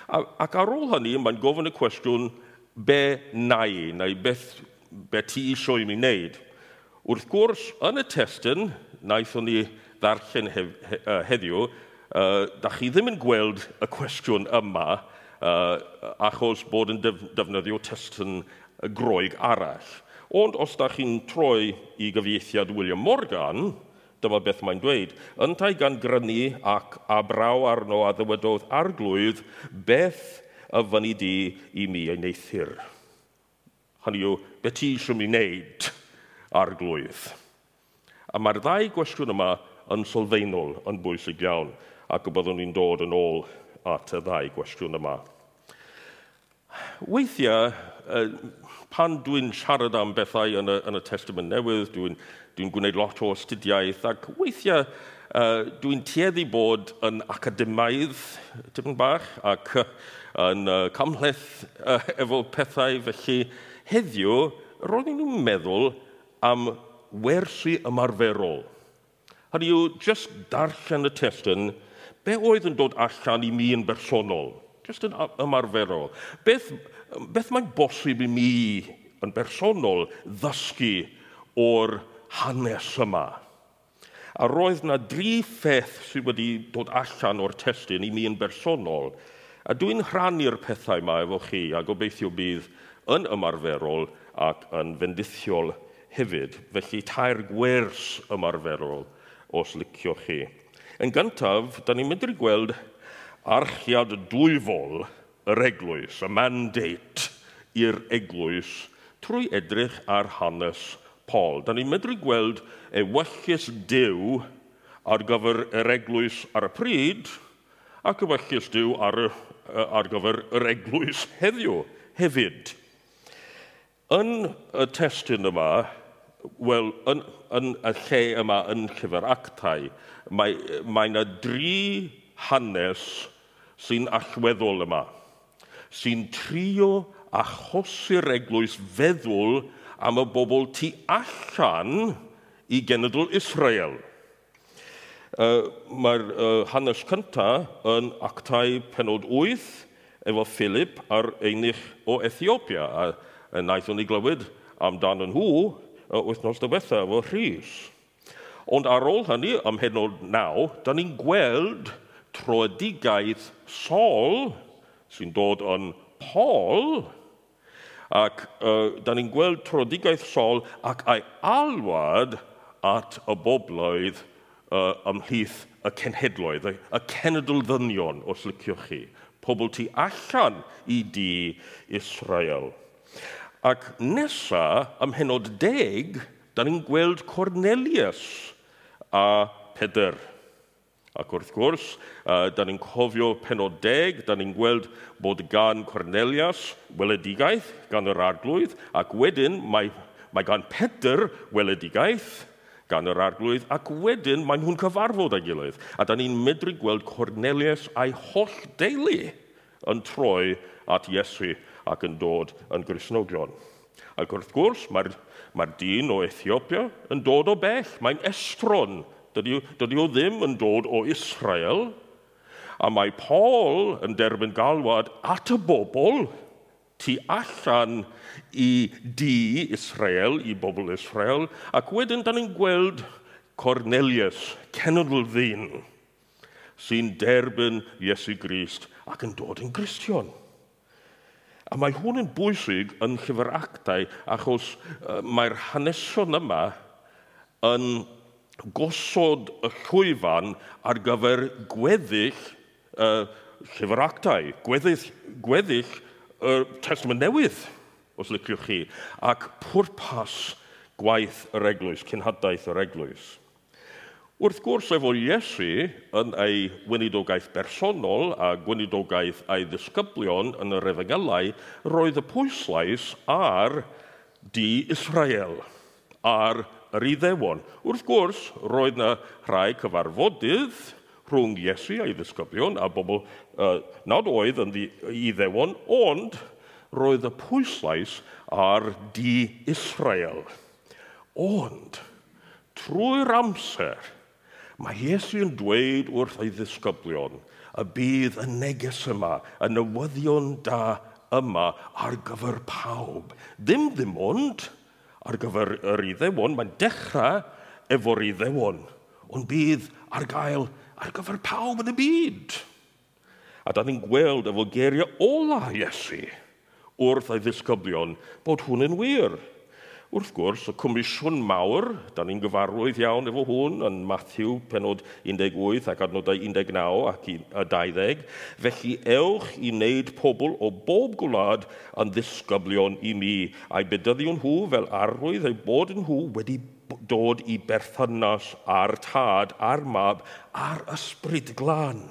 A, 0.05 0.21
ac 0.43 0.57
ar 0.57 0.69
ôl 0.69 0.91
hynny, 0.93 1.15
mae'n 1.17 1.41
gofyn 1.41 1.69
y 1.69 1.73
cwestiwn, 1.73 2.29
be 2.77 3.19
nau 3.33 3.93
neu 3.97 4.15
beth, 4.21 4.61
be 4.91 5.23
ti 5.25 5.49
eisiau 5.51 5.81
i 5.81 5.87
mi 5.87 5.97
wneud. 5.97 6.37
Wrth 7.07 7.27
gwrs, 7.31 7.63
yn 7.87 8.01
y 8.01 8.05
testyn, 8.11 8.71
naethon 9.01 9.47
ni 9.47 9.63
ddarllen 10.01 10.49
hef, 10.53 10.73
he, 10.89 10.99
uh, 11.07 11.21
heddiw, 11.25 11.65
uh, 11.65 12.45
da 12.61 12.71
chi 12.73 12.91
ddim 12.93 13.13
yn 13.13 13.19
gweld 13.21 13.65
y 13.81 13.89
cwestiwn 13.93 14.49
yma 14.59 14.87
uh, 14.97 15.77
achos 16.29 16.65
bod 16.69 16.93
yn 16.93 17.01
def, 17.01 17.23
defnyddio 17.37 17.81
testyn 17.81 18.41
groeg 18.97 19.37
arall. 19.41 19.89
Ond 20.37 20.57
os 20.59 20.75
da 20.77 20.89
chi'n 20.91 21.21
troi 21.29 21.71
i 22.03 22.11
gyfieithiad 22.13 22.73
William 22.75 23.01
Morgan, 23.01 23.71
dyma 24.21 24.41
beth 24.43 24.63
mae'n 24.65 24.81
dweud, 24.83 25.13
yntau 25.45 25.77
gan 25.77 25.97
grynu 26.01 26.57
ac 26.67 26.99
a 27.09 27.21
braw 27.25 27.65
arno 27.71 28.03
a 28.05 28.11
ddywedodd 28.17 28.67
arglwydd 28.73 29.41
beth 29.87 30.43
a 30.77 30.83
fyny 30.85 31.13
di 31.17 31.33
i 31.73 31.87
mi 31.89 32.05
ei 32.11 32.19
neithir. 32.21 32.75
Hynny 34.05 34.21
yw, 34.21 34.35
beth 34.61 34.77
ti 34.77 34.93
eisiau 34.93 35.17
mi 35.17 35.25
wneud 35.29 35.87
ar 36.55 36.75
glwydd? 36.77 37.23
A 38.29 38.39
mae'r 38.39 38.61
ddau 38.61 38.91
gwestiwn 38.93 39.33
yma 39.33 39.55
yn 39.95 40.05
sylfaenol 40.05 40.75
yn 40.89 41.01
bwysig 41.01 41.41
iawn, 41.45 41.71
ac 42.13 42.29
y 42.29 42.35
byddwn 42.35 42.61
ni'n 42.61 42.75
dod 42.75 43.03
yn 43.07 43.15
ôl 43.15 43.43
at 43.89 44.13
y 44.13 44.21
ddau 44.21 44.53
gwestiwn 44.53 44.99
yma. 44.99 45.17
Weithiau, 47.09 47.71
pan 48.93 49.17
dwi'n 49.25 49.49
siarad 49.55 49.97
am 49.97 50.13
bethau 50.15 50.59
yn 50.61 50.69
y, 50.71 50.79
yn 50.87 50.99
y 50.99 51.03
testament 51.07 51.49
newydd, 51.51 51.89
dwi'n 51.95 52.17
dwi, 52.57 52.69
gwneud 52.75 52.99
lot 52.99 53.23
o 53.25 53.31
astudiaeth, 53.33 54.05
ac 54.05 54.29
weithiau 54.37 54.85
Uh, 55.37 55.67
Dwi'n 55.83 55.99
tueddu 56.01 56.47
bod 56.49 56.95
yn 57.05 57.19
academaidd 57.29 58.15
tipyn 58.73 58.95
bach 58.97 59.27
ac 59.45 59.67
uh, 59.77 59.83
yn 60.47 60.63
uh, 60.65 60.87
camhleth 60.95 61.67
uh, 61.83 61.99
efo 62.17 62.39
pethau 62.55 62.97
felly 63.05 63.35
heddiw 63.91 64.47
roeddwn 64.89 65.19
nhw'n 65.19 65.45
meddwl 65.45 65.91
am 66.47 66.71
wersi 67.27 67.75
ymarferol. 67.85 68.63
Hynny 69.53 69.69
yw, 69.75 69.85
just 70.01 70.33
darllen 70.49 71.05
y 71.05 71.13
testyn, 71.21 71.69
be 72.25 72.33
oedd 72.41 72.65
yn 72.71 72.81
dod 72.81 72.97
allan 72.97 73.45
i 73.45 73.53
mi 73.53 73.69
yn 73.77 73.85
bersonol? 73.85 74.55
Just 74.89 75.05
yn 75.05 75.13
ymarferol. 75.43 76.09
Beth, 76.47 76.73
beth 77.29 77.53
mae'n 77.53 77.69
bosib 77.77 78.25
i 78.25 78.31
mi 78.31 78.53
yn 79.21 79.37
bersonol 79.37 80.07
ddysgu 80.25 80.95
o'r 81.61 81.99
hanes 82.41 82.95
yma? 83.05 83.27
A 84.37 84.45
roedd 84.45 84.83
yna 84.85 84.99
dri 85.01 85.39
pheth 85.41 85.95
sydd 86.11 86.27
wedi 86.27 86.47
dod 86.73 86.91
allan 86.93 87.39
o'r 87.41 87.55
testyn 87.57 88.03
i 88.05 88.11
mi 88.13 88.27
yn 88.29 88.35
bersonol. 88.37 89.09
A 89.65 89.73
dwi'n 89.73 90.03
rhannu'r 90.05 90.59
pethau 90.61 91.01
yma 91.01 91.23
efo 91.23 91.39
chi 91.47 91.61
a 91.73 91.81
gobeithio 91.87 92.29
bydd 92.37 92.67
yn 93.15 93.25
ymarferol 93.33 94.05
ac 94.47 94.67
yn 94.77 94.93
fendithiol 95.01 95.73
hefyd. 96.13 96.59
Felly 96.75 97.01
tair 97.09 97.41
gwers 97.49 98.03
ymarferol 98.37 99.07
os 99.57 99.73
licio 99.79 100.13
chi. 100.21 100.43
Yn 101.01 101.15
gyntaf, 101.15 101.81
da 101.87 101.97
ni'n 101.97 102.09
medru 102.11 102.37
gweld 102.37 102.75
archiad 103.57 104.13
dwyfol 104.29 105.07
yr 105.49 105.63
eglwys, 105.71 106.21
y 106.21 106.29
mandate 106.29 107.31
i'r 107.73 108.03
eglwys, 108.13 108.69
trwy 109.25 109.49
edrych 109.55 109.97
ar 110.05 110.29
hanes 110.37 110.93
Paul. 111.27 111.61
Da 111.65 111.75
ni'n 111.75 111.89
medru 111.91 112.15
gweld 112.19 112.63
e 112.95 113.03
wellus 113.03 113.67
Dyw 113.89 114.39
ar 115.07 115.23
gyfer 115.27 115.65
yr 115.75 115.91
eglwys 115.97 116.41
ar 116.55 116.67
y 116.67 116.71
pryd 116.75 117.31
ac 118.07 118.23
y 118.23 118.29
wellus 118.31 118.69
Dyw 118.71 118.95
ar, 119.03 119.19
ar 119.67 120.09
gyfer 120.11 120.41
yr 120.55 120.67
eglwys 120.71 121.25
heddiw 121.41 121.81
hefyd. 122.19 122.73
Yn 124.15 124.53
y 124.71 124.85
testyn 124.95 125.47
yma, 125.49 125.87
wel, 126.63 126.93
yn, 127.11 127.23
yn 127.51 127.73
y 127.83 127.91
lle 128.05 128.21
yma 128.39 128.61
yn 128.71 128.87
llyfr 128.95 129.27
actau, 129.27 129.89
mae, 130.31 130.55
mae 130.87 131.11
yna 131.11 131.25
dri 131.43 132.07
hanes 132.47 133.03
sy'n 133.83 134.07
allweddol 134.15 134.85
yma, 134.87 135.03
sy'n 135.91 136.27
trio 136.31 136.91
achosi'r 137.35 138.31
eglwys 138.37 138.77
feddwl 138.95 139.65
am 139.99 140.19
y 140.21 140.25
bobl 140.25 140.67
tu 140.73 140.91
allan 141.07 142.15
i 142.69 142.81
genedl 142.85 143.27
Israel. 143.35 143.97
Uh, 145.37 145.69
Mae'r 145.91 146.23
uh, 146.33 146.63
hanes 146.71 147.03
cyntaf 147.05 147.85
yn 147.87 148.11
actau 148.25 148.79
penod 148.93 149.27
8 149.27 149.65
efo 150.27 150.45
Philip 150.47 151.01
a'r 151.13 151.33
einich 151.45 151.81
o 152.05 152.19
Ethiopia. 152.25 152.87
A, 152.87 153.11
a 153.51 153.61
wnaethon 153.61 153.99
ni 153.99 154.07
glywed 154.07 154.47
amdan 154.83 155.25
nhw 155.29 155.49
uh, 155.67 156.23
wythnos 156.25 156.61
diwethaf 156.63 157.05
efo 157.05 157.21
Rhys. 157.29 157.75
Ond 158.67 158.87
ar 158.89 159.05
ôl 159.07 159.23
hynny, 159.29 159.55
ym 159.63 159.77
henod 159.79 160.19
naw, 160.27 160.67
da 160.83 160.91
ni'n 160.95 161.13
gweld 161.19 161.93
troedigaeth 162.35 163.51
Sol 163.71 164.51
sy'n 165.13 165.31
dod 165.35 165.63
yn 165.63 165.93
Paul, 166.19 167.05
Ac 168.15 168.45
uh, 168.63 168.97
da 169.03 169.15
ni'n 169.17 169.31
gweld 169.33 169.65
trodigaeth 169.67 170.23
sol 170.29 170.63
ac 170.87 171.03
a'i 171.09 171.23
alwad 171.43 172.37
at 172.87 173.19
y 173.27 173.35
bobloedd 173.43 174.21
uh, 174.71 174.95
ymhlith 175.09 175.65
y 175.83 175.91
cenhedloedd, 175.99 176.69
y 176.71 177.01
cenedl 177.11 177.63
ddynion, 177.67 178.23
os 178.27 178.45
liciwch 178.47 178.87
chi, 178.87 179.01
pobl 179.43 179.71
tu 179.73 179.87
allan 179.95 180.61
i 180.87 181.01
di 181.03 181.57
Israel. 181.87 182.71
Ac 183.67 183.89
nesa, 183.99 184.87
ym 185.03 185.15
henod 185.17 185.55
deg, 185.59 186.21
da 186.55 186.63
ni'n 186.63 186.83
gweld 186.87 187.25
Cornelius 187.29 188.23
a 189.11 189.47
Peder. 189.77 190.15
Ac 191.17 191.31
wrth 191.33 191.53
gwrs, 191.55 191.85
uh, 192.29 192.49
da 192.53 192.65
ni'n 192.67 192.77
cofio 192.81 193.31
penod 193.41 193.79
deg, 193.81 194.21
da 194.27 194.35
ni'n 194.37 194.53
gweld 194.53 194.85
bod 195.23 195.41
gan 195.49 195.81
Cornelius 195.87 196.75
weledigaeth 196.99 197.71
gan 197.89 198.09
yr 198.11 198.21
arglwydd, 198.27 198.75
ac 198.93 199.15
wedyn 199.17 199.57
mae, 199.65 199.89
mae 200.29 200.45
gan 200.45 200.65
Pedr 200.69 201.25
weledigaeth 201.55 202.45
gan 202.91 203.09
yr 203.09 203.19
arglwydd, 203.25 203.65
ac 203.73 203.89
wedyn 203.89 204.45
mae 204.47 204.61
nhw'n 204.61 204.77
cyfarfod 204.79 205.35
â'i 205.35 205.45
gilydd. 205.49 205.79
A 205.97 206.05
da 206.07 206.15
ni'n 206.15 206.37
medru 206.37 206.75
gweld 206.77 207.05
Cornelius 207.07 207.89
a'i 207.97 208.13
holl 208.31 208.53
deulu 208.79 209.17
yn 209.89 210.03
troi 210.05 210.55
at 210.87 211.09
Iesu 211.11 211.55
ac 211.87 212.05
yn 212.07 212.17
dod 212.21 212.53
yn 212.73 212.85
Grisnogion. 212.87 213.51
Ac 214.17 214.33
wrth 214.33 214.53
gwrs, 214.53 214.85
mae'r 214.93 215.11
mae 215.57 215.73
dyn 215.79 216.11
o 216.13 216.21
Ethiopia 216.25 216.87
yn 217.13 217.23
dod 217.25 217.49
o 217.51 217.55
bell. 217.59 217.89
Mae'n 218.03 218.21
estron 218.27 219.01
Dydy, 219.37 219.61
dydy 219.77 220.01
o 220.01 220.07
ddim 220.09 220.41
yn 220.47 220.57
dod 220.57 220.89
o 220.89 221.03
Israel, 221.05 221.91
a 222.81 222.89
mae 222.93 223.13
Paul 223.17 223.97
yn 224.05 224.15
derbyn 224.17 224.53
galwad 224.57 225.09
at 225.25 225.49
y 225.53 225.57
bobl 225.61 226.27
tu 227.01 227.17
allan 227.29 228.01
i 228.53 228.89
di 229.03 229.67
Israel, 229.73 230.39
i 230.41 230.55
bobl 230.57 230.89
Israel, 230.93 231.47
ac 231.77 231.93
wedyn 231.93 232.25
da 232.25 232.33
ni'n 232.33 232.49
gweld 232.57 233.03
Cornelius, 233.57 234.55
cenedl 234.73 235.25
ddyn, 235.33 235.69
sy'n 236.77 237.13
derbyn 237.21 237.81
Iesu 238.01 238.37
Grist 238.37 238.85
ac 239.09 239.25
yn 239.25 239.33
dod 239.37 239.61
yn 239.63 239.73
Gristion. 239.73 240.29
A 241.67 241.77
mae 241.79 241.95
hwn 241.97 242.21
yn 242.21 242.29
bwysig 242.37 242.93
yn 243.03 243.17
llyfr 243.19 243.49
actau 243.57 244.05
achos 244.37 244.75
uh, 244.77 245.19
mae'r 245.25 245.57
hanesion 245.71 246.37
yma 246.37 246.69
yn 247.65 248.05
gosod 248.77 249.51
y 249.61 249.71
llwyfan 249.85 250.55
ar 250.87 250.99
gyfer 251.05 251.47
gweddill 251.69 252.37
uh, 252.97 253.25
llyfr 253.77 254.03
actau, 254.07 254.51
gweddill, 254.65 255.09
gweddill 255.45 255.97
y 256.41 256.53
testament 256.85 257.21
newydd, 257.21 257.57
os 258.17 258.31
liciwch 258.33 258.63
chi, 258.65 258.79
ac 259.21 259.49
pwrpas 259.63 260.55
gwaith 260.97 261.45
yr 261.57 261.69
eglwys, 261.73 262.05
cynhadaeth 262.07 262.69
yr 262.73 262.81
eglwys. 262.85 263.35
Wrth 264.37 264.61
gwrs, 264.61 264.91
efo 264.93 265.15
Iesu 265.17 265.87
yn 266.17 266.33
ei 266.37 266.67
weinidogaeth 266.89 267.49
bersonol 267.55 268.35
a 268.37 268.51
gweinidogaeth 268.61 269.41
ei 269.53 269.65
ddisgyblion 269.65 270.53
yn 270.61 270.77
yr 270.77 270.91
efengelau, 270.93 271.53
roedd 271.89 272.21
y 272.21 272.25
pwyslais 272.29 273.11
ar 273.33 273.81
di 274.53 274.85
Israel, 274.93 275.57
ar 276.21 276.61
Israel 276.61 276.76
yr 276.97 277.07
iddewon. 277.13 277.63
Wrth 277.85 278.05
gwrs, 278.07 278.41
roedd 278.65 278.97
yna 278.97 279.15
rhai 279.47 279.71
cyfarfodydd 279.79 280.77
rhwng 281.27 281.57
Iesu 281.59 281.99
a'i 282.03 282.15
ddisgyblion 282.15 282.77
a 282.79 282.87
bobl 282.91 283.21
uh, 283.21 283.79
nad 284.07 284.29
oedd 284.31 284.61
yn 284.63 284.73
iddewon, 285.11 285.75
ond 285.91 286.37
roedd 286.95 287.27
y 287.27 287.33
pwyslais 287.41 288.19
ar 288.53 288.93
di 289.15 289.63
Israel. 289.67 290.45
Ond, 291.37 291.99
trwy'r 292.79 293.33
amser, 293.41 293.99
mae 294.79 294.95
Iesu 295.09 295.43
yn 295.43 295.53
dweud 295.59 296.09
wrth 296.13 296.39
ei 296.41 296.53
ddisgyblion 296.53 297.37
y 297.77 297.85
bydd 297.93 298.39
y 298.41 298.47
neges 298.49 299.03
yma, 299.11 299.37
y 299.61 299.69
newyddion 299.69 300.55
da 300.65 300.97
yma 301.35 301.73
ar 301.99 302.15
gyfer 302.25 302.61
pawb. 302.69 303.35
Ddim 303.59 303.91
ddim 303.93 304.15
ond 304.17 304.69
ar 305.27 305.37
gyfer 305.41 305.75
yr 305.81 306.03
iddewon, 306.13 306.55
mae'n 306.55 306.73
dechrau 306.79 307.43
efo'r 307.91 308.23
iddewon, 308.29 308.81
ond 309.27 309.47
bydd 309.49 309.89
ar 310.15 310.27
gael 310.29 310.67
ar 310.97 311.13
gyfer 311.15 311.39
pawb 311.43 311.83
yn 311.83 311.91
y 311.91 311.95
byd. 311.97 312.57
A 313.67 313.73
da 313.75 313.83
ni'n 313.83 313.99
gweld 314.05 314.47
efo 314.47 314.63
geiriau 314.71 315.09
ola 315.23 315.67
Iesu 315.75 316.23
wrth 316.97 317.33
ei 317.35 317.43
ddisgyblion 317.43 318.15
bod 318.47 318.63
hwn 318.65 318.87
yn 318.87 318.97
wir. 318.99 319.35
Wrth 320.07 320.29
gwrs, 320.31 320.61
y 320.71 320.73
Cwmisiwn 320.79 321.41
Mawr, 321.43 321.89
da 322.15 322.23
ni'n 322.23 322.39
gyfarwydd 322.39 322.99
iawn 323.01 323.27
efo 323.27 323.41
hwn 323.49 323.81
yn 323.83 323.97
Matthew 324.07 324.53
penod 324.71 325.01
18 325.27 325.89
ac 325.91 326.03
adnodau 326.05 326.39
19 326.39 326.79
ac 327.11 327.25
20, 327.73 328.21
felly 328.63 328.93
ewch 329.17 329.49
i 329.59 329.73
wneud 329.75 330.13
pobl 330.21 330.55
o 330.63 330.69
bob 330.87 331.17
gwlad 331.19 331.67
yn 331.99 332.13
ddisgyblion 332.15 332.95
i 333.03 333.11
mi, 333.19 333.35
a'i 333.67 333.89
bedyddion 333.91 334.39
nhw 334.39 334.55
fel 334.71 334.87
arwydd 335.01 335.49
eu 335.51 335.57
bod 335.65 335.91
yn 335.91 336.05
nhw 336.05 336.21
wedi 336.37 336.55
dod 337.11 337.43
i 337.43 337.59
berthynas 337.67 338.53
a'r 338.63 338.95
tad, 339.03 339.57
a'r 339.59 339.83
mab, 339.97 340.23
a'r 340.55 340.87
ysbryd 340.95 341.51
glân.' 341.59 342.07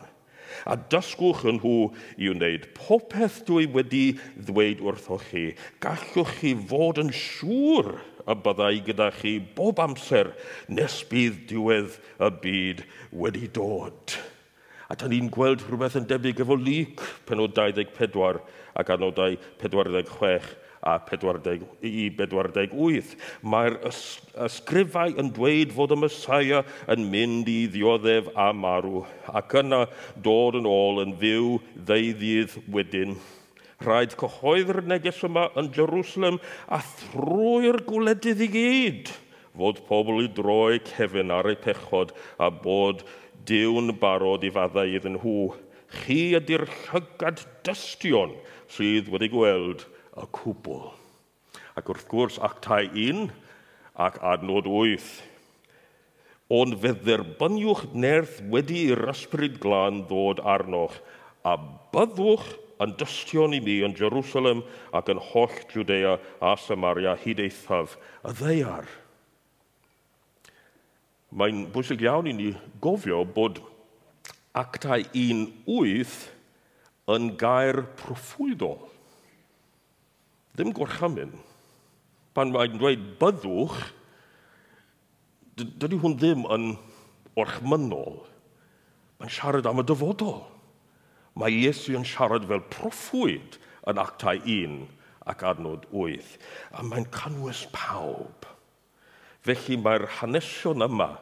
a 0.64 0.76
dysgwch 0.92 1.44
yn 1.50 1.60
nhw 1.60 1.76
i 2.16 2.30
wneud 2.32 2.68
popeth 2.78 3.42
dwi 3.48 3.66
wedi 3.74 4.04
ddweud 4.48 4.82
wrthoch 4.84 5.26
chi. 5.30 5.46
Gallwch 5.82 6.36
chi 6.40 6.54
fod 6.70 7.02
yn 7.02 7.12
siŵr 7.14 7.92
y 8.26 8.38
byddai 8.44 8.74
gyda 8.86 9.10
chi 9.18 9.36
bob 9.58 9.82
amser 9.82 10.32
nes 10.72 11.02
bydd 11.10 11.42
diwedd 11.50 11.98
y 12.18 12.30
byd 12.42 12.84
wedi 13.12 13.50
dod. 13.54 14.16
A 14.86 14.94
da 14.94 15.08
ni'n 15.10 15.30
gweld 15.34 15.64
rhywbeth 15.66 15.98
yn 15.98 16.06
debyg 16.06 16.40
efo 16.44 16.54
lyc 16.58 17.02
penod 17.26 17.56
24 17.58 18.38
ac 18.78 18.92
anodau 18.94 19.34
46 19.62 20.54
a 20.86 20.96
40, 21.08 21.66
i 21.82 22.06
48. 22.14 23.16
Mae'r 23.42 23.78
ysgrifau 24.46 25.16
yn 25.20 25.32
dweud 25.34 25.74
fod 25.76 25.96
y 25.96 26.00
Messiah 26.04 26.62
yn 26.92 27.08
mynd 27.10 27.50
i 27.50 27.58
ddioddef 27.72 28.30
a 28.38 28.52
marw, 28.54 29.02
ac 29.26 29.58
yna 29.62 29.84
dod 30.22 30.60
yn 30.60 30.70
ôl 30.70 31.02
yn 31.04 31.16
fyw 31.20 31.56
ddeuddydd 31.76 32.56
wedyn. 32.72 33.18
Rhaid 33.84 34.14
cyhoeddi'r 34.16 34.86
neges 34.88 35.20
yma 35.26 35.50
yn 35.60 35.68
Jerusalem 35.76 36.38
a 36.72 36.80
thrwy'r 36.80 37.82
gwledydd 37.88 38.46
i 38.46 38.52
gyd 38.54 39.14
fod 39.56 39.80
pobl 39.88 40.20
i 40.20 40.28
droi 40.36 40.80
cefn 40.84 41.32
ar 41.32 41.48
eu 41.48 41.56
pechod 41.60 42.12
a 42.36 42.50
bod 42.52 43.04
diwn 43.48 43.94
barod 44.00 44.44
i 44.44 44.52
faddau 44.52 44.96
iddyn 44.98 45.16
nhw. 45.16 45.36
Chi 46.02 46.34
ydy'r 46.36 46.66
llygad 46.86 47.44
dystion 47.66 48.34
sydd 48.72 49.08
wedi 49.12 49.30
gweld 49.32 49.86
y 50.16 50.26
cwbl. 50.38 50.90
Ac 51.76 51.90
wrth 51.92 52.06
gwrs, 52.10 52.38
actau 52.42 52.88
1 52.88 53.28
ac 54.06 54.20
adnod 54.24 54.68
8. 54.68 55.08
Ond 56.56 56.76
fe 56.82 56.92
dderbyniwch 56.94 57.88
nerth 57.98 58.38
wedi 58.52 58.86
i'r 58.92 59.08
ysbryd 59.12 59.58
glân 59.62 60.04
ddod 60.08 60.42
arnoch, 60.44 61.00
a 61.46 61.56
byddwch 61.94 62.52
yn 62.82 62.92
dystion 63.00 63.54
i 63.56 63.60
mi 63.64 63.78
yn 63.86 63.96
Jerusalem 63.96 64.62
ac 64.96 65.10
yn 65.12 65.20
holl 65.32 65.56
Judea 65.72 66.16
a 66.44 66.54
Samaria 66.60 67.16
hyd 67.22 67.40
eithaf 67.44 67.96
y 68.26 68.34
ddeiar. 68.40 68.88
Mae'n 71.36 71.66
bwysig 71.72 72.04
iawn 72.04 72.28
i 72.30 72.34
ni 72.36 72.50
gofio 72.80 73.24
bod 73.36 73.60
actau 74.56 75.02
1.8 75.12 76.14
yn 77.16 77.32
gair 77.40 77.82
proffwydol 78.00 78.78
ddim 80.56 80.72
gorchamyn. 80.76 81.34
Pan 82.36 82.52
mae'n 82.52 82.80
dweud 82.80 83.04
byddwch, 83.20 83.76
dydy 85.56 86.00
hwn 86.00 86.16
ddim 86.16 86.44
yn 86.52 86.70
orchmynol. 87.36 88.22
Mae'n 89.20 89.32
siarad 89.32 89.68
am 89.68 89.80
y 89.80 89.86
dyfodol. 89.88 90.42
Mae 91.36 91.52
Iesu 91.52 91.96
yn 91.98 92.04
siarad 92.08 92.48
fel 92.48 92.64
proffwyd 92.72 93.58
yn 93.88 94.00
actau 94.00 94.40
1 94.40 94.78
ac 95.28 95.44
adnod 95.50 95.84
8. 95.92 96.36
A 96.72 96.84
mae'n 96.84 97.08
canwys 97.12 97.66
pawb. 97.74 98.48
Felly 99.46 99.76
mae'r 99.78 100.08
hanesion 100.18 100.84
yma 100.86 101.12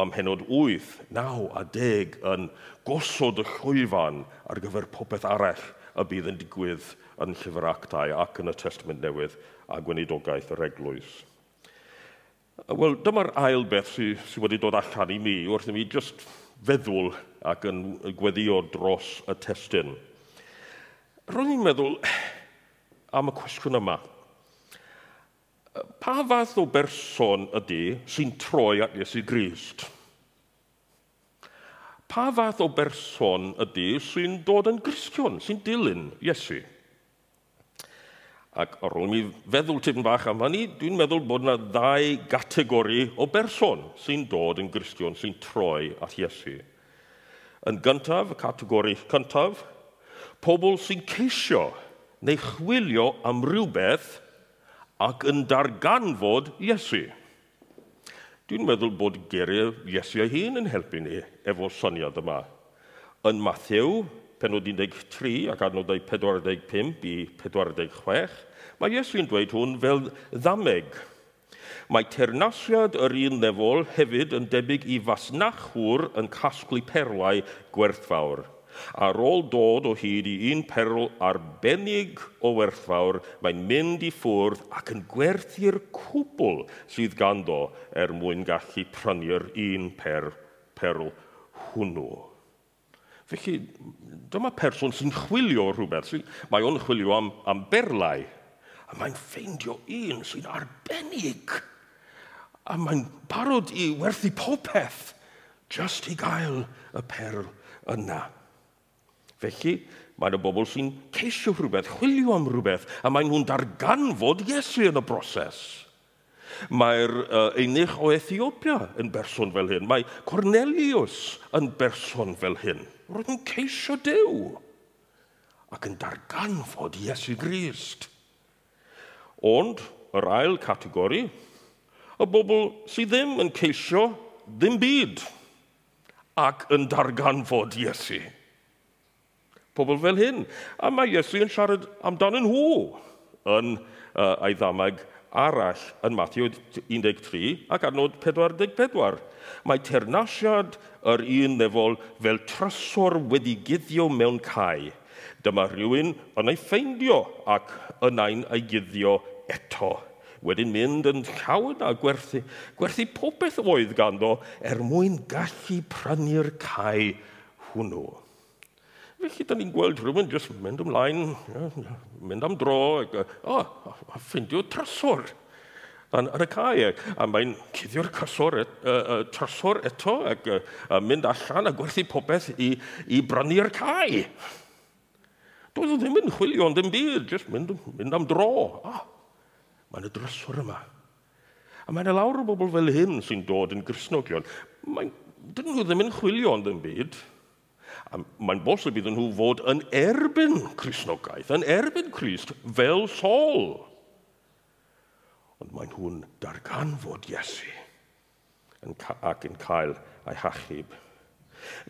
am 0.00 0.12
henod 0.16 0.42
8, 0.48 1.04
9 1.14 1.50
a 1.54 1.64
10 1.76 2.16
yn 2.32 2.48
gosod 2.88 3.42
y 3.42 3.44
llwyfan 3.58 4.24
ar 4.50 4.60
gyfer 4.64 4.88
popeth 4.90 5.28
arall 5.28 5.62
y 5.98 6.06
bydd 6.08 6.32
yn 6.32 6.40
digwydd 6.40 6.88
yn 7.24 7.36
llyfr 7.38 7.68
actau 7.70 8.14
ac 8.22 8.40
yn 8.42 8.52
y 8.52 8.54
testament 8.58 9.02
newydd 9.02 9.36
a 9.68 9.80
gweinidogaeth 9.84 10.52
yr 10.56 10.66
eglwys. 10.68 11.16
Wel, 12.68 12.96
dyma'r 13.06 13.30
ail 13.38 13.64
beth 13.70 13.92
sydd 13.94 14.22
sy 14.26 14.42
wedi 14.42 14.58
dod 14.58 14.76
allan 14.78 15.12
i 15.14 15.18
mi 15.22 15.36
wrth 15.46 15.68
i 15.70 15.74
mi 15.76 15.84
just 15.90 16.24
feddwl 16.66 17.12
ac 17.46 17.68
yn 17.70 17.82
gweddio 18.18 18.60
dros 18.72 19.18
y 19.30 19.36
testyn. 19.38 19.92
Ro'n 21.30 21.52
i'n 21.54 21.62
meddwl 21.62 21.98
am 23.14 23.30
y 23.30 23.34
cwestiwn 23.38 23.78
yma. 23.78 23.98
Pa 26.02 26.16
fath 26.26 26.56
o 26.58 26.64
berson 26.66 27.46
ydy 27.60 27.82
sy'n 28.10 28.34
troi 28.40 28.80
at 28.82 28.96
Iesu 28.98 29.22
Grist? 29.26 29.84
Pa 32.10 32.30
fath 32.34 32.64
o 32.64 32.68
berson 32.72 33.52
ydy 33.62 34.00
sy'n 34.02 34.40
dod 34.46 34.70
yn 34.72 34.82
gristion, 34.82 35.38
sy'n 35.44 35.62
dilyn 35.62 36.08
Iesu? 36.24 36.58
Ac 38.56 38.78
ar 38.80 38.94
ôl 38.96 39.10
mi 39.10 39.20
feddwl 39.52 39.80
tipyn 39.84 40.04
bach 40.06 40.24
am 40.30 40.40
hynny, 40.40 40.64
dwi'n 40.80 40.96
meddwl 40.96 41.20
bod 41.28 41.44
yna 41.44 41.58
ddau 41.60 42.14
gategori 42.32 43.02
o 43.20 43.26
berson 43.28 43.84
sy'n 44.00 44.24
dod 44.30 44.62
yn 44.62 44.70
gristion 44.72 45.16
sy'n 45.18 45.36
troi 45.42 45.92
at 46.00 46.16
Iesu. 46.16 46.56
Yn 47.68 47.82
gyntaf, 47.84 48.32
y 48.32 48.38
categori 48.40 48.96
cyntaf, 49.10 49.60
pobl 50.40 50.78
sy'n 50.80 51.04
ceisio 51.10 51.68
neu 52.24 52.40
chwilio 52.40 53.10
am 53.28 53.44
rhywbeth 53.44 54.16
ac 55.04 55.28
yn 55.28 55.44
darganfod 55.50 56.54
Iesu. 56.58 57.04
Dwi'n 58.48 58.64
meddwl 58.64 58.94
bod 58.96 59.20
geiriau 59.28 59.74
Iesu 59.84 60.24
ei 60.24 60.32
hun 60.32 60.62
yn 60.62 60.70
helpu 60.72 61.02
ni 61.04 61.20
efo 61.44 61.68
syniad 61.68 62.16
yma. 62.22 62.40
Yn 63.28 63.42
Matthew, 63.44 64.06
13 64.42 65.48
ac 65.52 65.62
adnodau 65.66 66.00
45 66.08 67.06
i 67.08 67.16
46, 67.42 68.34
mae 68.78 68.94
Iesu'n 68.94 69.28
dweud 69.30 69.54
hwn 69.54 69.78
fel 69.82 70.04
ddameg. 70.32 70.92
Mae 71.88 72.04
ternasiad 72.12 72.96
yr 73.00 73.14
un 73.26 73.40
lefol 73.42 73.86
hefyd 73.96 74.34
yn 74.36 74.46
debyg 74.52 74.86
i 74.88 74.98
fasnachwr 75.04 76.10
yn 76.20 76.28
casglu 76.32 76.82
perlau 76.84 77.42
gwerthfawr. 77.74 78.44
Ar 78.94 79.18
ôl 79.18 79.42
dod 79.50 79.88
o 79.90 79.94
hyd 79.98 80.28
i 80.30 80.52
un 80.52 80.62
perl 80.68 81.08
arbennig 81.24 82.20
o 82.44 82.52
werthfawr, 82.60 83.22
mae'n 83.42 83.64
mynd 83.70 84.04
i 84.06 84.12
ffwrdd 84.14 84.62
ac 84.78 84.92
yn 84.94 85.04
gwerthu'r 85.10 85.80
cwbl 85.96 86.64
sydd 86.86 87.18
ganddo 87.18 87.60
er 87.96 88.14
mwyn 88.14 88.46
gallu 88.48 88.86
prynu'r 88.94 89.50
un 89.66 89.92
per, 89.98 90.30
perl 90.78 91.10
hwnnw. 91.72 92.27
Felly, 93.28 93.58
dyma 94.32 94.50
person 94.56 94.94
sy'n 94.94 95.12
chwilio 95.12 95.68
rhywbeth. 95.74 96.14
Mae 96.52 96.64
o'n 96.64 96.80
chwilio 96.80 97.12
am, 97.16 97.30
am 97.50 97.66
berlau. 97.68 98.24
A 98.88 98.96
mae'n 98.96 99.16
ffeindio 99.16 99.78
un 99.84 100.24
sy'n 100.24 100.48
arbennig. 100.48 101.52
A 102.68 102.78
mae'n 102.80 103.04
barod 103.28 103.72
i 103.76 103.90
werthu 104.00 104.32
popeth 104.36 105.12
just 105.72 106.08
i 106.08 106.16
gael 106.16 106.62
y 106.96 107.04
perl 107.04 107.44
yna. 107.92 108.22
Felly, 109.38 109.76
mae'n 110.18 110.38
y 110.38 110.42
bobl 110.42 110.66
sy'n 110.66 110.90
ceisio 111.14 111.52
rhywbeth, 111.52 111.92
chwilio 111.98 112.32
am 112.34 112.48
rhywbeth, 112.48 112.88
a 113.04 113.12
mae 113.12 113.28
nhw'n 113.28 113.44
darganfod 113.48 114.48
Iesu 114.48 114.88
yn 114.88 114.98
y 114.98 115.04
broses. 115.04 115.60
Mae'r 116.72 117.12
uh, 117.28 117.48
einych 117.60 117.92
o 118.00 118.08
Ethiopia 118.10 118.88
yn 118.98 119.12
berson 119.12 119.52
fel 119.52 119.68
hyn. 119.68 119.84
Mae 119.86 120.08
Cornelius 120.26 121.36
yn 121.54 121.68
berson 121.76 122.32
fel 122.40 122.56
hyn 122.64 122.88
roedd 123.08 123.28
nhw'n 123.30 123.44
ceisio 123.48 123.96
dew 124.04 124.32
ac 125.72 125.88
yn 125.88 125.98
darganfod 126.00 126.96
Iesu 127.00 127.36
Grist. 127.40 128.08
Ond, 129.44 129.80
yr 130.16 130.28
ail 130.32 130.56
categori, 130.60 131.26
y 132.18 132.26
bobl 132.28 132.72
sydd 132.90 133.12
ddim 133.12 133.36
yn 133.44 133.52
ceisio 133.56 134.08
ddim 134.48 134.78
byd 134.80 135.22
ac 136.40 136.66
yn 136.74 136.88
darganfod 136.90 137.76
Iesu. 137.80 138.20
Pobl 139.78 140.00
fel 140.02 140.18
hyn. 140.18 140.42
A 140.82 140.90
mae 140.90 141.12
Iesu 141.12 141.44
yn 141.44 141.52
siarad 141.52 141.86
amdano 142.06 142.42
nhw 142.42 142.72
yn 143.58 143.76
uh, 143.78 144.34
ei 144.44 144.56
ddamag 144.58 145.04
arall 145.32 145.80
yn 146.06 146.16
Matthew 146.16 146.50
13 146.88 147.66
ac 147.74 147.86
adnod 147.88 148.18
44. 148.24 149.20
Mae 149.68 149.80
ternasiad 149.84 150.76
yr 151.08 151.24
un 151.24 151.56
nefol 151.60 151.96
fel 152.22 152.40
trysor 152.48 153.18
wedi 153.32 153.56
guddio 153.68 154.08
mewn 154.12 154.40
cae. 154.44 154.92
Dyma 155.44 155.68
rhywun 155.70 156.14
yn 156.38 156.52
ei 156.52 156.58
ffeindio 156.58 157.22
ac 157.48 157.72
yna'n 158.08 158.46
ei 158.54 158.64
guddio 158.70 159.18
eto. 159.52 159.96
Wedyn 160.44 160.70
mynd 160.70 161.08
yn 161.10 161.24
llawn 161.26 161.82
a 161.82 161.90
gwerthu, 161.98 162.44
gwerthu 162.78 163.08
popeth 163.14 163.58
oedd 163.64 163.96
ganddo 163.98 164.36
er 164.62 164.78
mwyn 164.86 165.18
gallu 165.30 165.80
prynu'r 165.90 166.52
cae 166.62 167.10
hwnnw. 167.72 168.27
Felly, 169.18 169.44
da 169.48 169.56
ni'n 169.58 169.74
gweld 169.74 169.98
rhywun 169.98 170.28
jyst 170.30 170.52
mynd 170.62 170.84
ymlaen, 170.84 171.32
mynd 172.22 172.44
am 172.46 172.54
dro, 172.58 172.78
ac, 173.02 173.16
o, 173.42 173.58
a 174.14 174.20
ffindio 174.22 174.62
trasor 174.70 175.24
yn, 176.14 176.28
yn 176.30 176.44
y 176.44 176.48
cae. 176.52 176.92
A 177.18 177.26
mae'n 177.26 177.54
cuddio'r 177.74 178.10
trasor, 178.14 178.58
et, 178.62 178.76
uh, 178.86 179.20
trasor 179.34 179.80
eto 179.88 180.20
ac 180.30 180.46
uh, 180.54 181.00
mynd 181.04 181.26
allan 181.28 181.70
a 181.70 181.74
gwerthu 181.76 182.06
popeth 182.08 182.52
i, 182.56 182.72
i 183.10 183.20
brynu'r 183.26 183.72
cae. 183.74 184.22
Doedd 185.76 185.94
o 185.94 185.98
ddim 186.00 186.20
yn 186.22 186.32
chwilio 186.34 186.68
ond 186.68 186.78
yn 186.80 186.92
byd, 186.94 187.26
jyst 187.32 187.50
mynd, 187.52 187.74
mynd 187.98 188.16
am 188.16 188.26
dro. 188.28 188.52
Ah, 188.88 189.02
mae'n 189.92 190.08
y 190.08 190.12
drysor 190.14 190.62
yma. 190.62 190.78
A 191.88 191.94
mae'n 191.94 192.10
y 192.10 192.14
lawr 192.14 192.42
o 192.42 192.46
bobl 192.48 192.70
fel 192.72 192.92
hyn 192.92 193.18
sy'n 193.24 193.42
dod 193.48 193.74
yn 193.74 193.84
grisnogion. 193.86 194.46
Mae'n, 194.86 195.10
dyn 195.56 195.72
nhw 195.72 195.84
ddim 195.86 196.06
yn 196.06 196.14
chwilio 196.14 196.54
ond 196.54 196.70
yn 196.70 196.80
byd. 196.84 197.18
Mae'n 198.16 198.62
bosib 198.64 198.96
iddyn 198.96 199.16
nhw 199.18 199.28
fod 199.36 199.60
yn 199.68 199.82
erbyn 199.92 200.62
Crisnogaeth, 200.80 201.50
yn 201.52 201.66
erbyn 201.68 202.08
Crist 202.14 202.54
fel 202.64 203.04
Saul. 203.12 203.74
Ond 205.60 205.74
mae 205.74 205.90
nhw'n 205.90 206.22
darganfod 206.40 207.28
Iesu 207.28 207.68
ac 209.26 209.44
yn 209.48 209.58
cael 209.60 209.96
ei 210.30 210.38
hachub. 210.38 210.94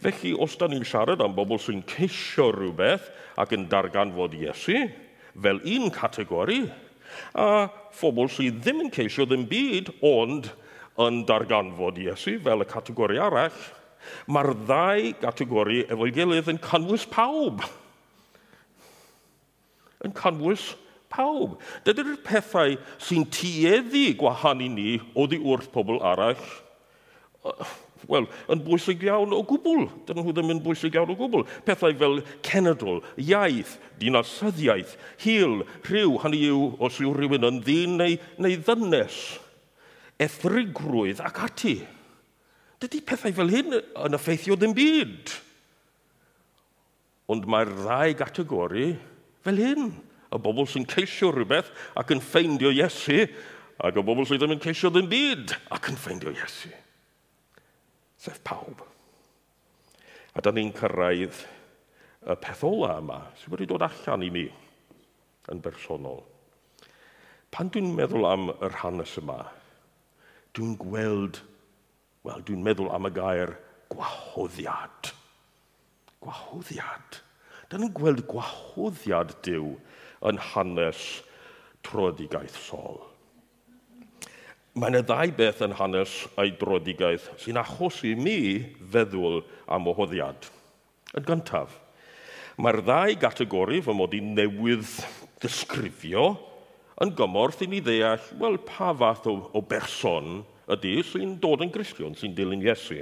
Felly, 0.01 0.33
os 0.33 0.57
da 0.59 0.67
ni'n 0.67 0.87
siarad 0.89 1.23
am 1.23 1.35
bobl 1.37 1.61
sy'n 1.61 1.85
ceisio 1.87 2.49
rhywbeth 2.55 3.11
ac 3.39 3.53
yn 3.55 3.69
darganfod 3.71 4.35
Iesu 4.39 4.87
fel 5.39 5.61
un 5.77 5.91
categori, 5.95 6.63
a 7.39 7.69
phobl 7.95 8.31
sydd 8.33 8.63
ddim 8.63 8.87
yn 8.87 8.95
ceisio 8.95 9.27
ddim 9.29 9.45
byd, 9.51 9.93
ond 10.03 10.51
yn 10.99 11.23
darganfod 11.29 12.01
Iesu 12.03 12.39
fel 12.43 12.65
y 12.65 12.69
categori 12.73 13.21
arall, 13.23 13.61
Mae'r 14.31 14.53
ddau 14.65 15.13
gategori 15.23 15.85
efo'i 15.89 16.15
gilydd 16.15 16.53
yn 16.53 16.61
cynnwys 16.65 17.07
pawb. 17.11 17.65
Yn 20.07 20.15
cynnwys 20.19 20.71
pawb. 21.13 21.59
Dydy'r 21.87 22.17
pethau 22.27 22.77
sy'n 23.03 23.27
tueddu 23.33 24.07
gwahanu 24.21 24.71
ni 24.73 24.97
oddi 25.19 25.41
wrth 25.43 25.71
pobl 25.75 26.01
arall, 26.05 26.43
wel, 28.09 28.29
yn 28.53 28.63
bwysig 28.65 29.03
iawn 29.09 29.35
o 29.35 29.41
gwbl. 29.47 29.89
Dyn 30.07 30.21
nhw 30.21 30.33
ddim 30.35 30.53
yn 30.55 30.63
bwysig 30.65 30.97
iawn 30.97 31.13
o 31.13 31.17
gwbl. 31.19 31.45
Pethau 31.67 31.97
fel 31.99 32.21
cenedl, 32.47 33.03
iaith, 33.21 33.77
dinasyddiaeth, 34.01 34.95
hil, 35.25 35.63
rhyw, 35.89 36.17
hynny 36.23 36.45
yw 36.51 36.65
os 36.85 37.01
yw 37.03 37.15
rhywun 37.17 37.49
yn 37.49 37.63
ddyn 37.67 37.99
neu, 38.01 38.19
neu 38.39 38.59
ddynes, 38.63 39.21
ethrigrwydd 40.23 41.23
ac 41.25 41.43
ati. 41.49 41.79
Dydy 42.79 43.01
pethau 43.03 43.35
fel 43.35 43.51
hyn 43.51 43.75
yn 43.75 44.17
effeithio 44.19 44.55
ddim 44.59 44.75
byd. 44.77 45.33
Ond 47.29 47.49
mae'r 47.51 47.73
ddau 47.81 48.15
gategori 48.21 48.91
fel 49.47 49.63
hyn. 49.63 49.89
Y 50.29 50.39
bobl 50.45 50.69
sy'n 50.69 50.87
ceisio 50.89 51.33
rhywbeth 51.33 51.71
ac 51.99 52.13
yn 52.13 52.21
ffeindio 52.23 52.71
Iesu, 52.77 53.25
ac 53.81 53.97
y 53.97 54.05
bobl 54.05 54.27
sydd 54.29 54.43
ddim 54.43 54.55
yn 54.59 54.63
ceisio 54.63 54.93
ddim 54.93 55.09
byd 55.11 55.55
ac 55.75 55.91
yn 55.91 55.99
ffeindio 55.99 56.35
Iesu. 56.37 56.71
Sef 58.19 58.43
pawb. 58.47 58.83
A 60.37 60.45
da 60.45 60.53
ni'n 60.55 60.75
cyrraedd 60.77 61.43
y 62.29 62.37
peth 62.43 62.65
ola 62.69 62.99
yma 63.01 63.23
sydd 63.41 63.55
wedi 63.55 63.69
dod 63.71 63.87
allan 63.87 64.27
i 64.27 64.31
mi 64.35 64.45
yn 65.49 65.63
bersonol. 65.65 66.21
Pan 67.49 67.71
dwi'n 67.73 67.95
meddwl 67.97 68.29
am 68.29 68.51
yr 68.53 68.75
hanes 68.83 69.15
yma, 69.19 69.41
dwi'n 70.53 70.77
gweld 70.79 71.41
Wel, 72.29 72.43
dwi'n 72.45 72.61
meddwl 72.61 72.91
am 72.93 73.09
y 73.09 73.13
gair 73.17 73.55
gwahoddiad. 73.89 75.13
Gwahoddiad. 76.21 77.23
Da 77.69 77.79
ni'n 77.81 77.95
gweld 77.97 78.27
gwahoddiad 78.29 79.33
Dyw 79.47 79.71
yn 80.29 80.41
hanes 80.51 81.05
trodigaeth 81.87 82.59
Sol. 82.67 82.99
Mae 84.77 84.93
yna 84.93 85.01
ddau 85.07 85.33
beth 85.39 85.63
yn 85.65 85.77
hanes 85.79 86.19
ei 86.43 86.53
drodigaeth 86.61 87.31
sy'n 87.41 87.61
achos 87.63 88.03
i 88.05 88.13
mi 88.19 88.41
feddwl 88.93 89.41
am 89.75 89.89
ohoddiad. 89.91 90.51
Yn 91.17 91.25
gyntaf, 91.27 91.73
mae'r 92.61 92.83
ddau 92.85 93.17
gategori 93.25 93.81
fy 93.87 93.97
mod 93.97 94.19
i 94.19 94.21
newydd 94.21 94.93
ddisgrifio 95.41 96.29
yn 97.01 97.15
gymorth 97.17 97.65
i 97.65 97.71
ni 97.73 97.81
ddeall, 97.81 98.21
wel, 98.37 98.61
pa 98.69 98.93
fath 99.01 99.27
o, 99.31 99.39
o 99.57 99.65
berson 99.65 100.43
ydy 100.75 100.99
sy'n 101.07 101.37
dod 101.43 101.65
yn 101.65 101.73
Grisiwn, 101.73 102.17
sy'n 102.19 102.35
dilyn 102.37 102.65
Iesu. 102.65 103.01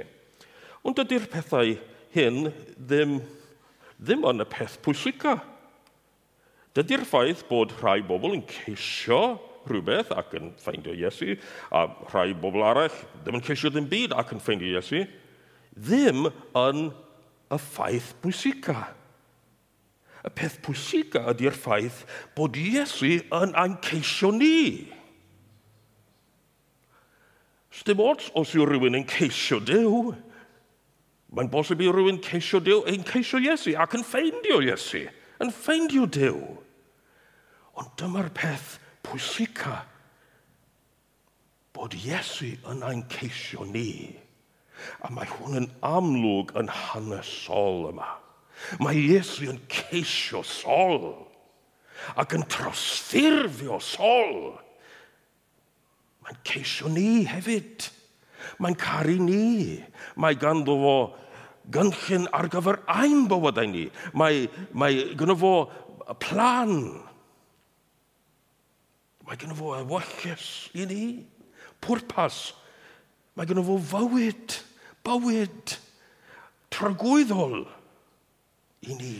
Ond 0.87 0.99
ydy'r 1.03 1.27
pethau 1.31 1.75
hyn 2.15 2.47
ddim, 2.77 3.19
ddim 3.99 4.25
yn 4.29 4.43
y 4.43 4.47
peth 4.49 4.77
pwysica. 4.85 5.37
Dydy'r 6.77 7.05
ffaith 7.09 7.43
bod 7.49 7.73
rhai 7.81 7.99
bobl 8.05 8.37
yn 8.37 8.45
ceisio 8.47 9.37
rhywbeth 9.67 10.13
ac 10.15 10.35
yn 10.37 10.51
ffeindio 10.61 10.93
Iesu, 10.95 11.35
a 11.73 11.87
rhai 12.11 12.31
bobl 12.37 12.63
arall 12.63 12.93
ddim 13.23 13.39
yn 13.39 13.47
ceisio 13.47 13.71
ddim 13.73 13.89
byd 13.91 14.15
ac 14.15 14.31
yn 14.35 14.43
ffeindio 14.43 14.77
Iesu, 14.77 15.03
ddim 15.75 16.29
yn 16.57 16.87
y 17.51 17.59
ffaith 17.61 18.13
pwysica. 18.23 18.91
Y 20.27 20.31
peth 20.35 20.59
pwysica 20.65 21.25
ydy'r 21.31 21.55
ffaith 21.55 22.03
bod 22.37 22.57
Iesu 22.59 23.17
yn 23.35 23.55
ein 23.59 23.77
ceisio 23.83 24.31
ni. 24.35 24.87
Dim 27.85 28.01
ots 28.01 28.31
os 28.37 28.53
yw 28.57 28.65
rhywun 28.65 28.97
yn 28.97 29.05
ceisio 29.09 29.59
Dyw. 29.63 30.13
Mae'n 31.35 31.51
bosib 31.51 31.83
i 31.83 31.89
rhywun 31.91 32.21
ceisio 32.23 32.61
Dyw, 32.63 32.85
ein 32.89 33.05
ceisio 33.07 33.41
Iesu 33.43 33.75
ac 33.77 33.97
yn 33.97 34.05
ffeindio 34.07 34.61
Iesu, 34.65 35.03
yn 35.43 35.53
ffeindio 35.53 36.07
Dyw. 36.09 36.39
Ond 37.77 37.93
dyma'r 37.99 38.31
peth 38.35 38.77
pwysica 39.05 39.81
bod 41.77 41.93
Iesu 41.99 42.55
yn 42.71 42.85
ein 42.87 43.03
ceisio 43.13 43.67
ni. 43.69 44.15
A 45.05 45.11
mae 45.13 45.29
hwn 45.37 45.61
yn 45.61 45.71
amlwg 45.85 46.55
yn 46.57 46.71
hanesol 46.73 47.91
yma. 47.91 48.15
Mae 48.81 48.97
Iesu 48.97 49.51
yn 49.51 49.61
ceisio 49.69 50.41
sol 50.45 51.11
ac 52.17 52.33
yn 52.37 52.45
trosthurfio 52.49 53.77
sol. 53.81 54.39
Sol 54.57 54.66
Mae'n 56.27 56.43
ceisio 56.43 56.91
ni 56.91 57.23
hefyd. 57.23 57.87
Mae'n 58.59 58.75
caru 58.79 59.15
ni. 59.23 59.79
Mae 60.19 60.35
ganddo 60.39 60.75
fo 60.81 60.97
gynllun 61.71 62.27
ar 62.35 62.49
gyfer 62.51 62.81
ein 62.91 63.25
bywydau 63.31 63.71
ni. 63.71 63.85
Mae, 64.11 64.47
mae 64.75 65.13
gynno 65.15 65.37
fo 65.39 65.53
plan. 66.19 66.75
Mae 69.23 69.39
gynno 69.39 69.55
fo 69.55 69.71
ewyllus 69.79 70.51
i 70.75 70.87
ni. 70.91 71.07
Pwrpas. 71.79 72.51
Mae 73.39 73.47
gynno 73.47 73.63
fo 73.63 73.79
fywyd. 73.95 74.59
Bywyd. 75.07 75.77
Tragwyddol 76.75 77.61
i 78.83 78.99
ni. 78.99 79.17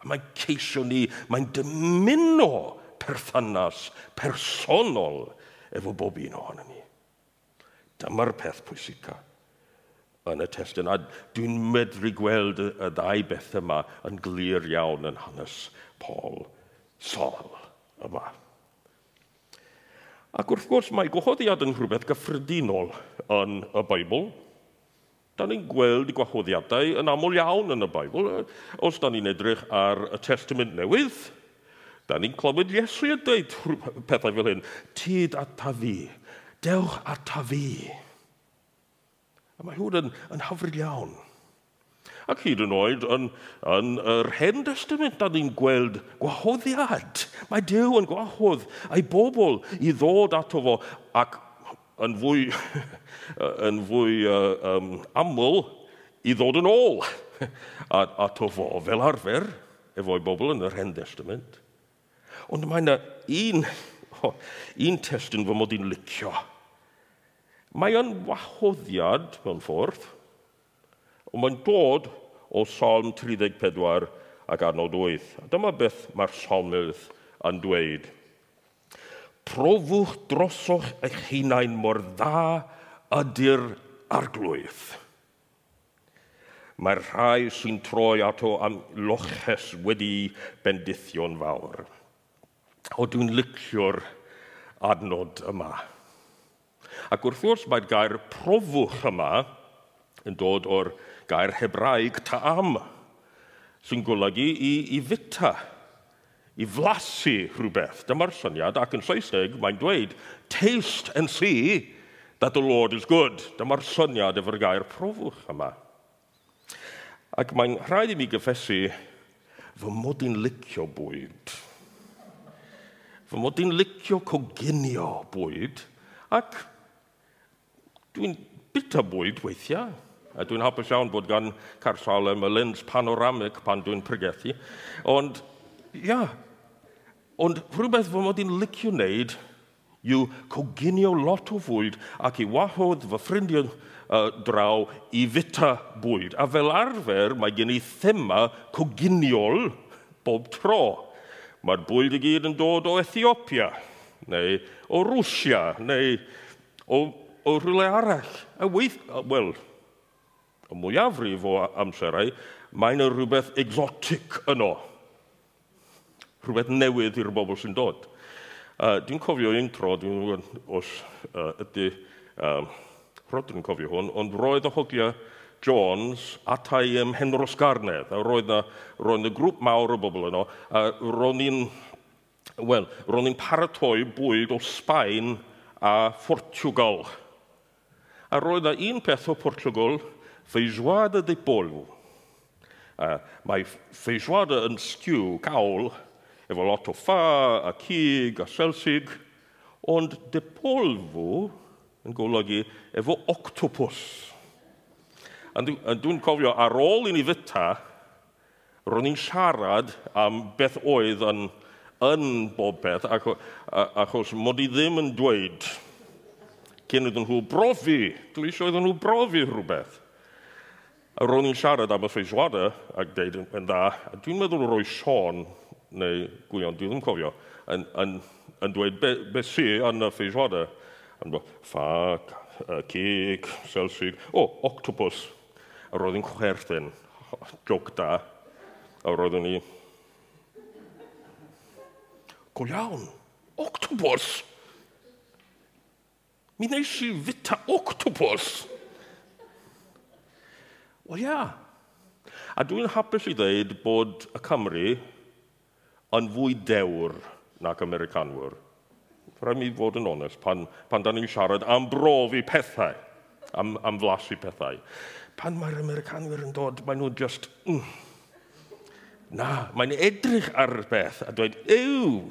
A 0.00 0.08
mae'n 0.10 0.30
ceisio 0.34 0.82
ni, 0.82 1.04
mae'n 1.30 1.52
dymuno 1.54 2.50
perthynas 2.98 3.90
personol 4.18 5.28
efo 5.76 5.94
bob 5.94 6.18
un 6.20 6.38
ohono 6.38 6.66
ni. 6.68 6.78
Dyma'r 8.00 8.32
peth 8.38 8.62
pwysica 8.66 9.16
yn 10.30 10.44
y 10.44 10.48
testyn. 10.52 10.90
A 10.90 10.98
dwi'n 11.36 11.56
medru 11.72 12.12
gweld 12.16 12.60
y 12.62 12.90
ddau 12.96 13.24
beth 13.30 13.54
yma 13.60 13.82
yn 14.08 14.20
glir 14.24 14.66
iawn 14.68 15.08
yn 15.10 15.18
hanes 15.24 15.68
Paul 16.02 16.44
Sol 17.00 17.56
yma. 18.04 18.26
Ac 20.36 20.52
wrth 20.52 20.68
gwrs 20.70 20.92
mae 20.94 21.10
gwahoddiad 21.10 21.64
yn 21.64 21.74
rhywbeth 21.74 22.06
gyffredinol 22.06 22.92
yn 23.34 23.62
y 23.64 23.82
Beibl. 23.88 24.28
Da 25.40 25.46
ni'n 25.48 25.64
gweld 25.70 26.12
gwahoddiadau 26.14 26.94
yn 27.00 27.10
aml 27.10 27.34
iawn 27.38 27.74
yn 27.74 27.86
y 27.86 27.90
Beibl. 27.90 28.30
Os 28.84 29.00
da 29.02 29.10
ni'n 29.10 29.30
edrych 29.32 29.64
ar 29.74 30.04
y 30.12 30.20
Testament 30.22 30.76
Newydd, 30.76 31.16
Da 32.10 32.18
ni'n 32.18 32.34
clywed 32.38 32.72
Iesu 32.74 33.12
yn 33.14 33.20
dweud 33.22 33.54
pethau 34.10 34.34
fel 34.34 34.48
hyn. 34.50 34.62
Tyd 34.98 35.36
ata 35.38 35.70
fi. 35.78 35.96
Dewch 36.64 36.96
ata 37.06 37.44
fi. 37.46 37.86
A 39.60 39.66
mae 39.66 39.78
hwn 39.78 39.98
yn, 40.00 40.14
yn 40.34 40.42
hyfryd 40.48 40.78
iawn. 40.80 41.12
Ac 42.30 42.42
hyd 42.46 42.62
yn 42.64 42.74
oed 42.74 43.04
yn, 43.14 43.28
yn 43.68 43.94
yr 43.98 44.30
hen 44.38 44.64
testament 44.66 45.18
da 45.20 45.28
ni'n 45.30 45.52
gweld 45.58 46.00
gwahoddiad. 46.22 47.24
Mae 47.50 47.62
Dyw 47.70 48.00
yn 48.00 48.10
gwahodd 48.10 48.66
ei 48.90 49.04
bobl 49.06 49.60
i 49.78 49.94
ddod 49.94 50.34
ato 50.38 50.62
fo 50.66 50.76
ac 51.18 51.38
yn 52.00 52.16
fwy, 52.18 52.46
yn 53.68 53.82
fwy 53.86 54.20
uh, 54.26 54.76
um, 54.76 54.92
aml 55.20 55.62
i 56.26 56.34
ddod 56.34 56.60
yn 56.62 56.70
ôl 56.70 57.02
ato 58.26 58.50
fo 58.52 58.70
fel 58.84 59.04
arfer 59.04 59.50
efo'i 60.00 60.22
bobl 60.24 60.54
yn 60.56 60.64
yr 60.66 60.78
hen 60.78 60.94
testament. 60.96 61.60
Ond 62.50 62.66
mae 62.66 62.82
yna 62.82 62.96
un, 63.30 63.66
oh, 64.26 64.34
un 64.86 64.96
testyn 65.06 65.46
fy 65.46 65.54
mod 65.54 65.74
i'n 65.76 65.90
licio. 65.90 66.32
Mae 67.78 67.94
o'n 67.94 68.16
wahoddiad 68.26 69.38
mewn 69.44 69.60
ffordd, 69.62 70.06
ond 71.30 71.44
mae'n 71.44 71.60
dod 71.66 72.08
o 72.50 72.64
Psalm 72.66 73.12
34 73.14 74.08
ac 74.50 74.64
arnod 74.66 74.96
8. 74.98 75.28
A 75.44 75.46
dyma 75.52 75.70
beth 75.78 76.08
mae'r 76.18 76.34
psalmydd 76.34 77.04
yn 77.46 77.60
dweud. 77.62 78.08
Profwch 79.46 80.16
drosoch 80.30 80.88
eich 81.06 81.20
hunain 81.28 81.78
mor 81.78 82.02
dda 82.18 82.64
ydy'r 83.20 83.64
arglwydd. 84.18 84.82
Mae'r 86.80 87.02
rhai 87.12 87.48
sy'n 87.54 87.78
troi 87.84 88.24
ato 88.24 88.56
am 88.64 88.80
loches 88.96 89.70
wedi 89.86 90.30
bendithio'n 90.64 91.38
fawr 91.38 91.84
o 92.96 93.06
dwi'n 93.06 93.32
licio'r 93.36 94.00
adnod 94.90 95.42
yma. 95.50 95.72
Ac 97.12 97.24
wrth 97.26 97.42
gwrs 97.44 97.66
mae'r 97.70 97.88
gair 97.90 98.16
profwch 98.32 99.04
yma 99.08 99.44
yn 100.28 100.36
dod 100.40 100.66
o'r 100.68 100.92
gair 101.30 101.52
Hebraeg 101.60 102.20
ta'am, 102.26 102.76
sy'n 103.86 104.04
golygu 104.04 104.46
i, 104.52 104.72
i 104.96 105.00
fita, 105.00 105.54
i 106.60 106.66
flasu 106.68 107.46
rhywbeth. 107.56 108.04
Dyma'r 108.08 108.34
syniad, 108.36 108.80
ac 108.80 108.96
yn 108.98 109.04
Saesneg 109.06 109.56
mae'n 109.60 109.78
dweud, 109.80 110.16
taste 110.52 111.12
and 111.16 111.30
see 111.30 111.94
that 112.40 112.52
the 112.56 112.64
Lord 112.64 112.92
is 112.96 113.06
good. 113.08 113.40
Dyma'r 113.60 113.84
syniad 113.86 114.40
efo'r 114.40 114.60
gair 114.60 114.84
profwch 114.90 115.46
yma. 115.52 115.72
Ac 117.40 117.54
mae'n 117.56 117.78
rhaid 117.88 118.12
i 118.12 118.18
mi 118.18 118.28
gyffesu 118.28 118.82
fy 119.80 119.92
mod 119.94 120.24
i'n 120.26 120.40
licio 120.44 120.84
bwyd. 120.96 121.54
Fy 123.30 123.38
mod 123.38 123.60
i'n 123.62 123.76
licio 123.78 124.18
coginio 124.26 125.20
bwyd, 125.30 125.84
ac 126.34 126.56
dwi'n 128.16 128.32
bita 128.74 129.04
bwyd 129.06 129.38
weithiau. 129.44 129.92
A 130.34 130.42
dwi'n 130.46 130.62
hapus 130.62 130.90
iawn 130.90 131.10
bod 131.12 131.28
gan 131.30 131.52
carsawl 131.82 132.32
y 132.32 132.50
lens 132.50 132.82
panoramic 132.86 133.60
pan 133.62 133.84
dwi'n 133.86 134.02
pregethu. 134.02 134.56
Ond, 135.06 135.38
ia, 135.94 136.24
ond 137.38 137.62
rhywbeth 137.76 138.10
fy 138.10 138.24
mod 138.24 138.42
i'n 138.42 138.56
licio 138.58 138.90
wneud 138.90 139.36
yw 140.06 140.24
coginio 140.50 141.12
lot 141.14 141.52
o 141.54 141.60
fwyd 141.62 142.00
ac 142.26 142.40
i 142.42 142.48
wahodd 142.50 143.06
fy 143.12 143.20
ffrindiau 143.20 143.68
uh, 143.68 144.30
draw 144.46 144.88
i 145.14 145.22
fita 145.30 145.76
bwyd. 146.02 146.34
A 146.34 146.48
fel 146.50 146.72
arfer, 146.74 147.36
mae 147.38 147.54
gen 147.54 147.70
i 147.70 147.78
thema 147.78 148.48
coginiol 148.74 149.68
bob 150.26 150.50
tro. 150.54 151.09
Mae'r 151.66 151.82
bwyd 151.88 152.14
i 152.16 152.20
gyd 152.22 152.46
yn 152.48 152.56
dod 152.56 152.86
o 152.88 152.96
Ethiopia, 153.00 153.68
neu 154.30 154.56
o 154.88 155.02
Rwsia, 155.04 155.74
neu 155.84 156.14
o, 156.88 157.00
o 157.44 157.56
rhywle 157.60 157.88
arall. 157.88 158.38
A 158.56 158.68
weith, 158.68 158.96
wel, 159.28 159.52
y 160.70 160.78
mwyafrif 160.78 161.44
o 161.44 161.58
amserau, 161.82 162.30
mae 162.72 162.96
yna 162.96 163.10
rhywbeth 163.10 163.52
exotic 163.60 164.40
yno. 164.50 164.72
Rhywbeth 166.46 166.70
newydd 166.72 167.18
i'r 167.20 167.32
bobl 167.34 167.58
sy'n 167.60 167.76
dod. 167.76 168.06
Uh, 168.80 168.96
dwi'n 169.04 169.20
cofio 169.20 169.52
un 169.52 169.68
tro, 169.74 169.96
dwi'n 170.00 170.22
gwybod 170.22 170.62
os 170.78 170.94
uh, 171.34 171.50
ydy 171.60 171.90
um, 172.40 172.70
Rodr 173.30 173.58
yn 173.58 173.66
cofio 173.66 173.90
hwn, 173.92 174.08
ond 174.16 174.32
roedd 174.34 174.64
y 174.66 174.72
hogiau 174.72 175.12
Jones 175.64 176.38
atai 176.48 176.96
ym 177.00 177.14
Henros 177.16 177.56
Garnedd. 177.58 178.12
A 178.12 178.22
roedd 178.24 178.48
na, 178.48 178.62
roedd 178.98 179.26
na 179.26 179.32
grŵp 179.34 179.60
mawr 179.64 179.96
o 179.96 180.00
bobl 180.00 180.28
yno, 180.30 180.46
a 180.72 180.88
ro'n 181.00 181.40
ni'n 181.40 181.62
well, 182.60 182.88
ro'n 183.08 183.30
i'n 183.30 183.38
paratoi 183.38 184.04
bwyd 184.16 184.52
o 184.54 184.60
Sbaen 184.62 185.36
a 185.80 186.12
Portugal. 186.26 187.04
A 188.30 188.40
roedd 188.42 188.66
na 188.66 188.74
un 188.76 189.00
peth 189.04 189.28
o 189.32 189.36
Portugal, 189.38 189.98
feijoada 190.50 191.22
de 191.24 191.36
polvo. 191.36 191.86
Uh, 193.00 193.16
mae 193.48 193.64
feijoada 193.96 194.64
yn 194.68 194.76
stew 194.80 195.38
cawl, 195.44 195.88
efo 196.50 196.66
lot 196.66 196.90
o 196.90 196.94
ffa, 196.96 197.22
a 197.70 197.72
cig, 197.80 198.42
a 198.42 198.46
selsig, 198.50 199.08
ond 199.88 200.18
de 200.32 200.42
polvo 200.42 201.48
yn 202.04 202.16
golygu 202.16 202.64
efo 202.96 203.16
octopus 203.32 204.00
a 205.54 205.94
dwi'n 205.98 206.20
cofio 206.22 206.54
ar 206.54 206.74
ôl 206.78 207.08
i 207.10 207.14
ni 207.14 207.24
fyta, 207.26 207.74
ro'n 208.90 209.10
i'n 209.10 209.18
siarad 209.18 209.92
am 210.18 210.42
beth 210.58 210.78
oedd 210.82 211.22
yn, 211.26 211.46
yn 212.06 212.26
bob 212.56 212.80
peth, 212.82 213.06
achos, 213.10 214.34
mod 214.34 214.62
i 214.62 214.68
ddim 214.70 215.00
yn 215.02 215.14
dweud 215.18 215.66
cyn 216.90 217.06
iddyn 217.10 217.26
nhw 217.26 217.40
brofi. 217.46 218.10
Dwi 218.34 218.50
eisiau 218.50 218.70
iddyn 218.70 218.86
nhw 218.86 218.96
brofi 218.98 219.44
rhywbeth. 219.46 220.00
A 221.20 221.26
ro'n 221.28 221.48
i'n 221.50 221.58
siarad 221.58 221.92
am 221.92 222.06
y 222.06 222.10
ffeiswada 222.10 222.70
ac 222.98 223.14
deud 223.16 223.40
yn 223.42 223.66
dda, 223.68 223.82
a 224.10 224.18
dwi'n 224.22 224.40
meddwl 224.40 224.66
roi 224.66 224.84
Sean, 224.88 225.44
neu 225.90 226.26
gwion, 226.50 226.76
dwi 226.78 226.88
ddim 226.88 227.02
cofio, 227.04 227.32
yn, 227.70 227.84
yn, 228.02 228.16
yn 228.64 228.74
dweud 228.74 228.98
beth 229.02 229.26
be 229.34 229.42
sy 229.46 229.66
yn 229.86 230.06
y 230.06 230.10
ffeiswada. 230.14 230.64
Yn 231.20 231.34
dweud, 231.34 231.50
ffac, 231.66 232.32
uh, 232.64 232.80
cig, 232.90 233.46
selsig, 233.70 234.18
o, 234.32 234.46
oh, 234.46 234.56
octopus 234.70 235.26
a 235.90 235.98
roedd 235.98 236.18
hi'n 236.18 236.26
chwerthin, 236.26 236.90
joc 237.68 237.92
da, 237.98 238.20
a 239.02 239.14
roeddwn 239.14 239.48
i... 239.50 239.56
Go 242.54 242.66
iawn, 242.68 243.06
octopus! 243.58 244.28
Mi 246.60 246.68
wneis 246.68 246.92
i 247.06 247.10
fita 247.26 247.58
octopus! 247.72 248.50
Wel 251.10 251.24
ia. 251.24 251.42
A 252.54 252.62
dwi'n 252.66 252.90
hapus 252.94 253.26
i 253.30 253.34
ddweud 253.34 253.78
bod 253.82 254.28
y 254.30 254.40
Cymru 254.46 254.90
yn 256.14 256.28
fwy 256.34 256.54
dewr 256.68 257.16
nac 257.64 257.82
Americanwyr. 257.82 258.54
Rhaid 259.40 259.58
mi 259.58 259.70
fod 259.74 259.96
yn 259.96 260.08
onest 260.10 260.38
pan, 260.42 260.66
pan 260.90 261.02
da 261.02 261.14
ni'n 261.16 261.28
siarad 261.30 261.64
am 261.64 261.88
brofi 261.90 262.42
pethau, 262.46 262.94
am, 263.58 263.78
am 263.86 263.98
flasu 264.02 264.36
pethau 264.38 264.76
pan 265.40 265.56
mae'r 265.56 265.80
Americanwyr 265.80 266.44
yn 266.44 266.52
dod, 266.56 266.82
maen 266.84 267.00
nhw 267.00 267.10
just... 267.16 267.48
Mm. 267.64 267.80
Na, 269.38 269.70
mae'n 269.78 269.94
edrych 269.94 270.50
ar 270.58 270.72
beth 270.90 271.22
a 271.24 271.32
dweud, 271.32 271.56
ew! 271.70 272.26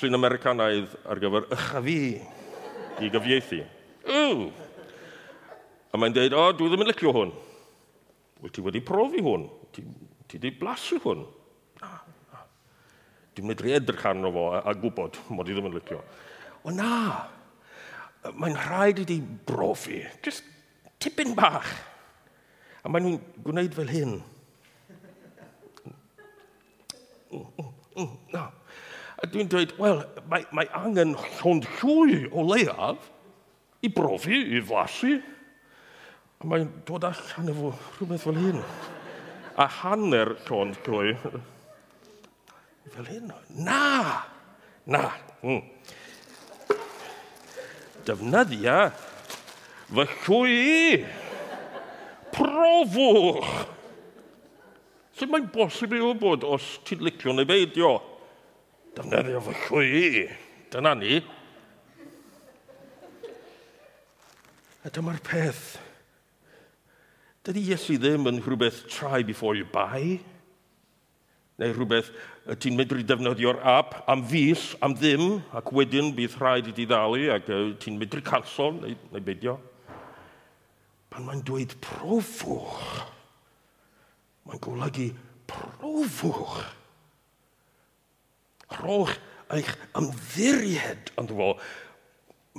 Sy'n 0.00 0.16
Americanaidd 0.16 0.96
ar 1.04 1.20
gyfer 1.22 1.46
ychafu 1.54 2.00
i 3.04 3.12
gyfieithu. 3.12 3.60
Ew! 4.10 4.48
A 5.90 6.00
mae'n 6.00 6.16
dweud, 6.16 6.34
o, 6.34 6.48
dwi 6.56 6.72
ddim 6.72 6.86
yn 6.86 6.90
licio 6.90 7.14
hwn. 7.14 7.34
Wyt 8.40 8.56
ti 8.56 8.64
wedi 8.64 8.82
profi 8.82 9.22
hwn? 9.22 9.46
Ti, 9.74 9.84
ti 10.26 10.40
wedi 10.40 10.54
blasu 10.58 10.98
hwn? 11.04 11.26
Na, 11.82 11.92
na. 12.32 12.46
Dwi'n 13.36 13.52
medru 13.52 13.74
edrych 13.76 14.06
arno 14.10 14.32
fo 14.34 14.48
a, 14.56 14.64
a 14.64 14.74
gwybod, 14.74 15.22
mod 15.36 15.50
i 15.50 15.54
ddim 15.54 15.70
yn 15.70 15.76
licio. 15.78 16.02
O 16.66 16.74
na, 16.74 16.94
mae'n 18.32 18.58
rhaid 18.58 19.04
i 19.04 19.12
di 19.12 19.20
brofi. 19.20 20.02
Just 20.24 20.48
tipyn 21.00 21.34
bach. 21.36 21.68
A 22.84 22.88
maen 22.88 23.06
nhw'n 23.06 23.44
gwneud 23.44 23.76
fel 23.76 23.90
hyn. 23.92 24.14
Mm, 27.30 27.44
mm, 27.44 27.72
mm, 27.96 28.14
no. 28.34 28.46
A 29.20 29.28
dwi'n 29.28 29.50
dweud, 29.52 29.74
wel, 29.78 30.00
mae, 30.32 30.46
mae 30.56 30.70
angen 30.78 31.12
llond 31.38 31.66
llwy 31.78 32.24
o 32.32 32.44
leiaf 32.48 33.10
i 33.84 33.90
brofi, 33.92 34.40
i 34.56 34.62
flasu. 34.64 35.18
A 36.40 36.48
mae'n 36.48 36.70
dod 36.88 37.04
allan 37.04 37.52
efo 37.52 37.74
rhywbeth 37.98 38.24
fel 38.24 38.40
hyn. 38.40 38.62
A 39.60 39.66
hanner 39.80 40.34
llond 40.46 40.78
llwy. 40.86 41.12
Fel 42.94 43.10
hyn. 43.12 43.32
Na! 43.60 44.24
Na! 44.88 45.04
Mm. 45.44 45.60
Defnyddia 48.08 48.88
Fy 49.90 50.06
chwi! 50.22 51.04
Profwch! 52.30 53.48
Sut 55.18 55.32
mae'n 55.32 55.48
bosib 55.50 55.96
i 55.96 56.00
bod 56.14 56.46
os 56.46 56.76
ti'n 56.86 57.02
licio 57.02 57.34
neu 57.34 57.48
beidio? 57.48 57.96
Defnyddio 58.94 59.40
fy 59.48 59.54
chwi! 59.64 60.26
Dyna 60.70 60.92
ni. 60.94 61.18
A 64.86 64.92
dyma'r 64.94 65.18
peth. 65.26 65.64
Dydy 67.44 67.64
Iesu 67.72 67.96
ddim 67.98 68.28
yn 68.30 68.38
rhywbeth 68.44 68.84
try 68.92 69.24
before 69.26 69.56
you 69.58 69.66
buy, 69.66 70.20
neu 71.58 71.74
rhywbeth 71.74 72.12
ti'n 72.62 72.78
medru 72.78 73.02
defnyddio'r 73.02 73.58
app 73.74 74.04
am 74.12 74.22
fus, 74.28 74.76
am 74.84 74.94
ddim, 74.94 75.40
ac 75.56 75.74
wedyn 75.74 76.14
bydd 76.14 76.38
rhaid 76.38 76.70
i 76.70 76.76
ti 76.76 76.86
ddalu, 76.86 77.26
ac 77.34 77.50
uh, 77.50 77.72
ti'n 77.82 77.98
medru 77.98 78.22
cansol, 78.24 78.78
neu, 78.78 78.94
neu 79.10 79.26
beidio. 79.26 79.58
Pan 81.10 81.26
mae'n 81.26 81.42
dweud 81.46 81.74
profwch, 81.82 83.00
mae'n 84.46 84.62
golygu 84.62 85.08
profwch. 85.50 86.60
Rhoch 88.78 89.16
eich 89.50 89.70
ymddiried 89.98 91.10
ynddo 91.18 91.38
fo. 91.38 91.48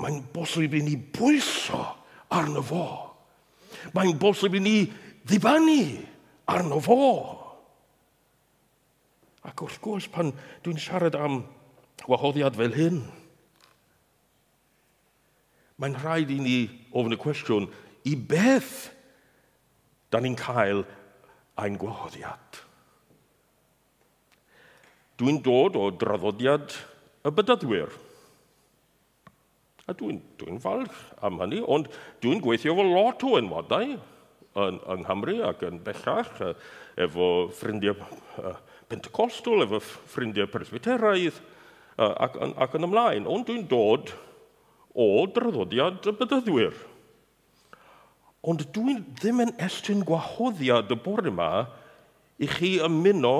Mae'n 0.01 0.19
bosib 0.35 0.75
i 0.75 0.81
ni 0.83 0.97
bwyso 1.15 1.79
arno 2.31 2.63
fo. 2.63 2.83
Mae'n 3.95 4.19
bosib 4.19 4.57
i 4.59 4.63
ni 4.63 4.75
ddifannu 5.23 5.79
arno 6.51 6.79
fo. 6.83 6.99
Ac 9.47 9.63
wrth 9.63 9.79
gwrs, 9.81 10.11
pan 10.11 10.35
dwi'n 10.65 10.79
siarad 10.79 11.15
am 11.17 11.41
wahoddiad 12.09 12.57
fel 12.57 12.75
hyn, 12.75 12.99
mae'n 15.81 15.97
rhaid 15.97 16.29
i 16.29 16.37
ni 16.41 16.57
ofyn 16.93 17.15
y 17.15 17.19
cwestiwn, 17.21 17.65
i 18.07 18.15
beth 18.15 18.89
da 20.11 20.19
ni'n 20.19 20.37
cael 20.39 20.83
ein 21.61 21.77
gwahoddiad. 21.79 22.61
Dwi'n 25.21 25.41
dod 25.45 25.77
o 25.77 25.89
draddodiad 25.93 26.73
y 27.21 27.33
bydyddwyr. 27.37 27.91
A 29.85 29.93
dwi'n 29.97 30.17
dwi, 30.17 30.17
n, 30.17 30.21
dwi 30.39 30.55
n 30.55 30.61
falch 30.63 30.97
am 31.25 31.39
hynny, 31.41 31.61
ond 31.61 31.89
dwi'n 32.23 32.41
gweithio 32.41 32.73
efo 32.73 32.85
lot 32.87 33.23
o 33.27 33.35
enwadau 33.37 33.93
yn, 33.93 34.79
yng 34.79 35.05
Nghymru 35.05 35.39
ac 35.47 35.63
yn 35.67 35.79
bellach, 35.85 36.33
e, 36.41 36.51
efo 37.05 37.27
ffrindiau 37.55 37.95
e, 37.97 38.53
Pentecostal, 38.91 39.65
efo 39.65 39.81
ffrindiau 39.81 40.49
Presbyteraidd, 40.51 41.37
e, 41.37 42.07
ac, 42.09 42.37
ac 42.65 42.77
yn 42.79 42.87
ymlaen. 42.89 43.29
Ond 43.29 43.47
dwi'n 43.49 43.67
dod 43.69 44.13
o 44.91 45.11
draddodiad 45.33 46.09
y 46.09 46.15
bydyddwyr. 46.19 46.79
Ond 48.41 48.63
dwi'n 48.73 49.03
ddim 49.19 49.43
yn 49.43 49.53
estyn 49.61 50.01
gwahoddiad 50.07 50.89
y 50.89 50.97
bore 51.03 51.29
yma 51.29 51.49
i 52.41 52.49
chi 52.49 52.73
ymuno 52.81 53.35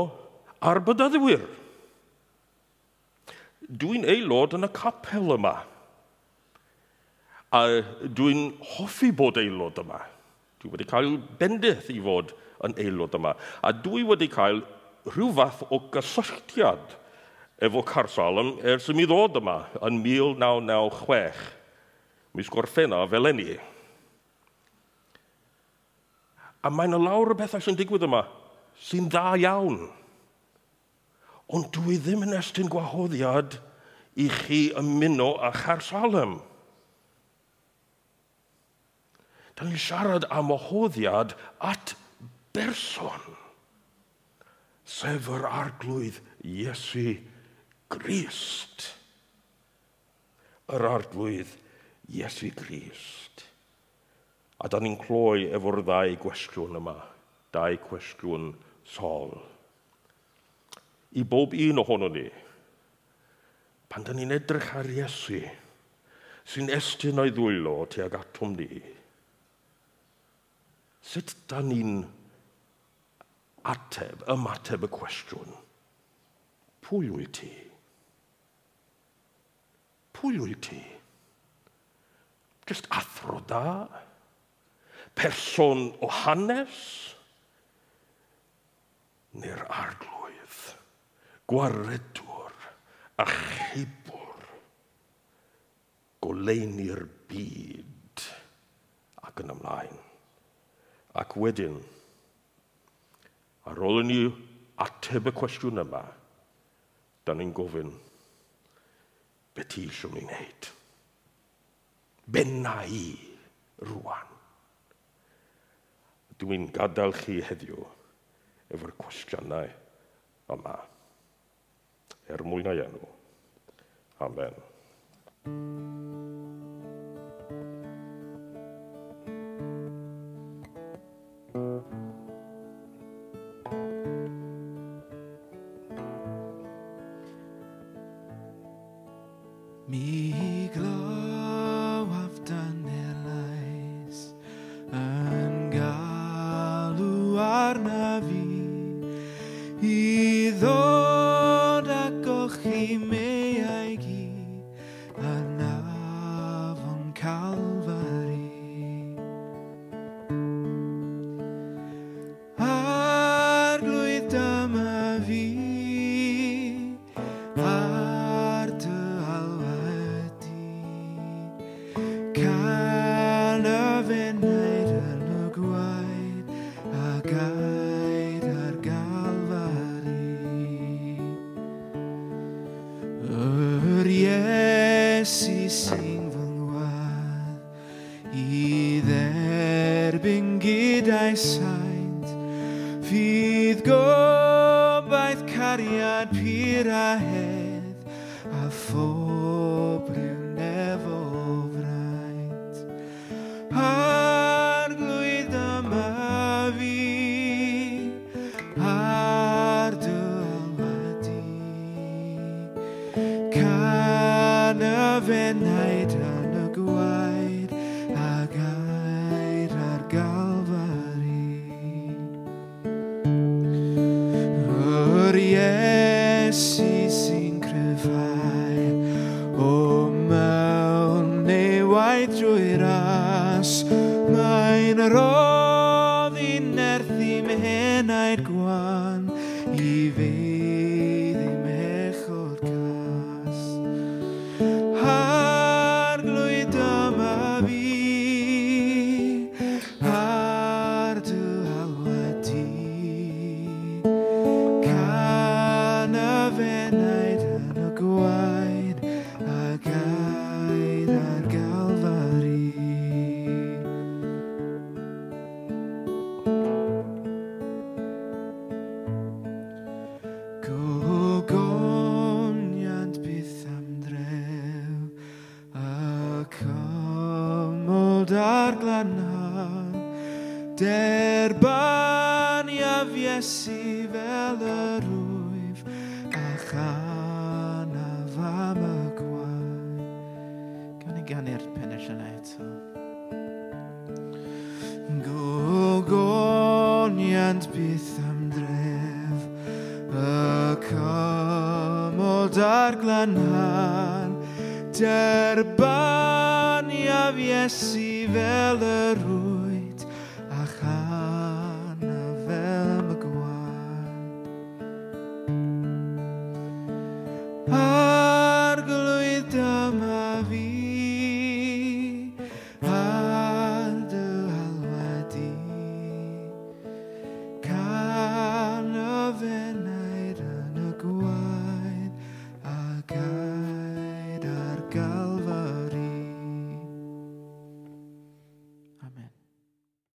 ar 0.61 0.81
bydyddwyr. 0.85 1.47
Dwi'n 3.81 4.05
aelod 4.05 4.53
yn 4.57 4.67
y 4.67 4.69
capel 4.75 5.33
yma. 5.37 5.55
A 7.51 7.61
dwi'n 8.05 8.51
hoffi 8.75 9.09
bod 9.15 9.39
aelod 9.41 9.81
yma. 9.81 10.03
Dwi 10.61 10.75
wedi 10.75 10.87
cael 10.91 11.15
bendith 11.39 11.89
i 11.89 11.97
fod 12.03 12.35
yn 12.67 12.77
aelod 12.77 13.17
yma. 13.17 13.33
A 13.65 13.73
dwi 13.73 14.05
wedi 14.05 14.29
cael 14.29 14.61
rhyw 15.09 15.31
fath 15.33 15.65
o 15.73 15.81
gysylltiad 15.95 16.93
efo 17.61 17.81
Carsalem 17.85 18.53
ers 18.61 18.89
i 18.89 18.95
mi 18.97 19.07
ddod 19.09 19.41
yma 19.41 19.63
yn 19.81 19.97
1996. 20.05 21.41
Mis 22.37 22.53
Gorffennaf 22.53 23.09
fel 23.09 23.33
enni. 23.33 23.57
A 26.61 26.69
mae 26.69 26.89
yna 26.89 26.99
lawr 27.01 27.33
o 27.33 27.37
bethau 27.37 27.63
sy'n 27.63 27.77
digwydd 27.79 28.05
yma 28.05 28.25
sy'n 28.81 29.09
dda 29.11 29.35
iawn. 29.41 29.81
Ond 31.51 31.67
dwi 31.75 31.97
ddim 31.99 32.23
yn 32.25 32.37
estyn 32.37 32.71
gwahoddiad 32.71 33.59
i 34.19 34.27
chi 34.31 34.61
ymuno 34.79 35.33
â 35.43 35.51
Charsalem. 35.55 36.39
Da 39.55 39.67
ni'n 39.67 39.81
siarad 39.81 40.25
am 40.31 40.53
ohoddiad 40.55 41.35
at 41.59 41.93
berson, 42.55 43.35
sef 44.87 45.29
yr 45.31 45.45
arglwydd 45.47 46.17
Iesu 46.47 47.19
Grist. 47.91 48.87
Yr 50.71 50.87
arglwydd 50.87 51.51
Iesu 52.09 52.49
Grist. 52.55 53.50
A 54.61 54.69
da 54.69 54.77
ni'n 54.77 54.99
cloi 55.01 55.47
efo'r 55.49 55.81
ddau 55.81 56.17
gwestiwn 56.21 56.77
yma, 56.77 56.93
dau 57.53 57.77
cwestiwn 57.87 58.51
sol. 58.85 59.33
I 61.17 61.23
bob 61.25 61.55
un 61.57 61.81
ohono 61.81 62.11
ni, 62.13 62.27
pan 63.89 64.05
da 64.05 64.13
ni'n 64.13 64.35
edrych 64.37 64.69
ar 64.77 64.87
Iesu, 64.87 65.41
sy'n 66.45 66.69
estyn 66.77 67.19
o'i 67.23 67.33
ddwylo 67.33 67.73
tuag 67.91 68.19
atwm 68.19 68.53
ni, 68.59 68.69
sut 71.01 71.33
da 71.49 71.63
ni'n 71.65 71.97
ateb, 73.73 74.23
ymateb 74.31 74.85
y 74.85 74.91
cwestiwn? 74.93 75.57
Pwy 76.85 77.09
wyt 77.17 77.33
ti? 77.41 77.51
Pwy 80.17 80.37
wyt 80.45 80.63
ti? 80.69 80.79
Just 82.69 82.87
athro 82.93 83.41
da? 83.49 83.65
person 85.15 85.91
o 86.01 86.07
hanes 86.07 86.77
neu'r 89.37 89.63
arglwydd, 89.71 90.59
gwaredwr 91.47 92.55
a 93.21 93.25
chybwr, 93.31 94.47
goleini'r 96.23 97.05
byd 97.31 98.25
ac 99.27 99.43
yn 99.43 99.53
ymlaen. 99.55 99.99
Ac 101.21 101.35
wedyn, 101.39 101.77
ar 103.67 103.79
ôl 103.87 104.01
i 104.01 104.07
ni 104.07 104.21
ateb 104.83 105.29
y 105.31 105.35
cwestiwn 105.35 105.83
yma, 105.83 106.03
da 107.27 107.35
ni'n 107.37 107.53
gofyn, 107.55 107.91
be 109.55 109.67
ti 109.67 109.85
eisiau 109.87 110.11
ni 110.15 110.25
wneud? 110.25 110.71
Benna 112.31 112.81
i 112.87 113.05
rwan? 113.87 114.30
Dwi'n 116.41 116.71
gadael 116.73 117.13
chi 117.21 117.37
heddiw 117.45 117.83
efo'r 118.73 118.95
cwestiynau 119.03 119.69
yma. 120.55 120.75
Er 122.31 122.43
mwyn 122.47 122.73
ei 122.73 122.81
enw. 122.87 123.05
Amen. 124.25 124.57
Amen. 125.45 126.70
go. 270.71 271.00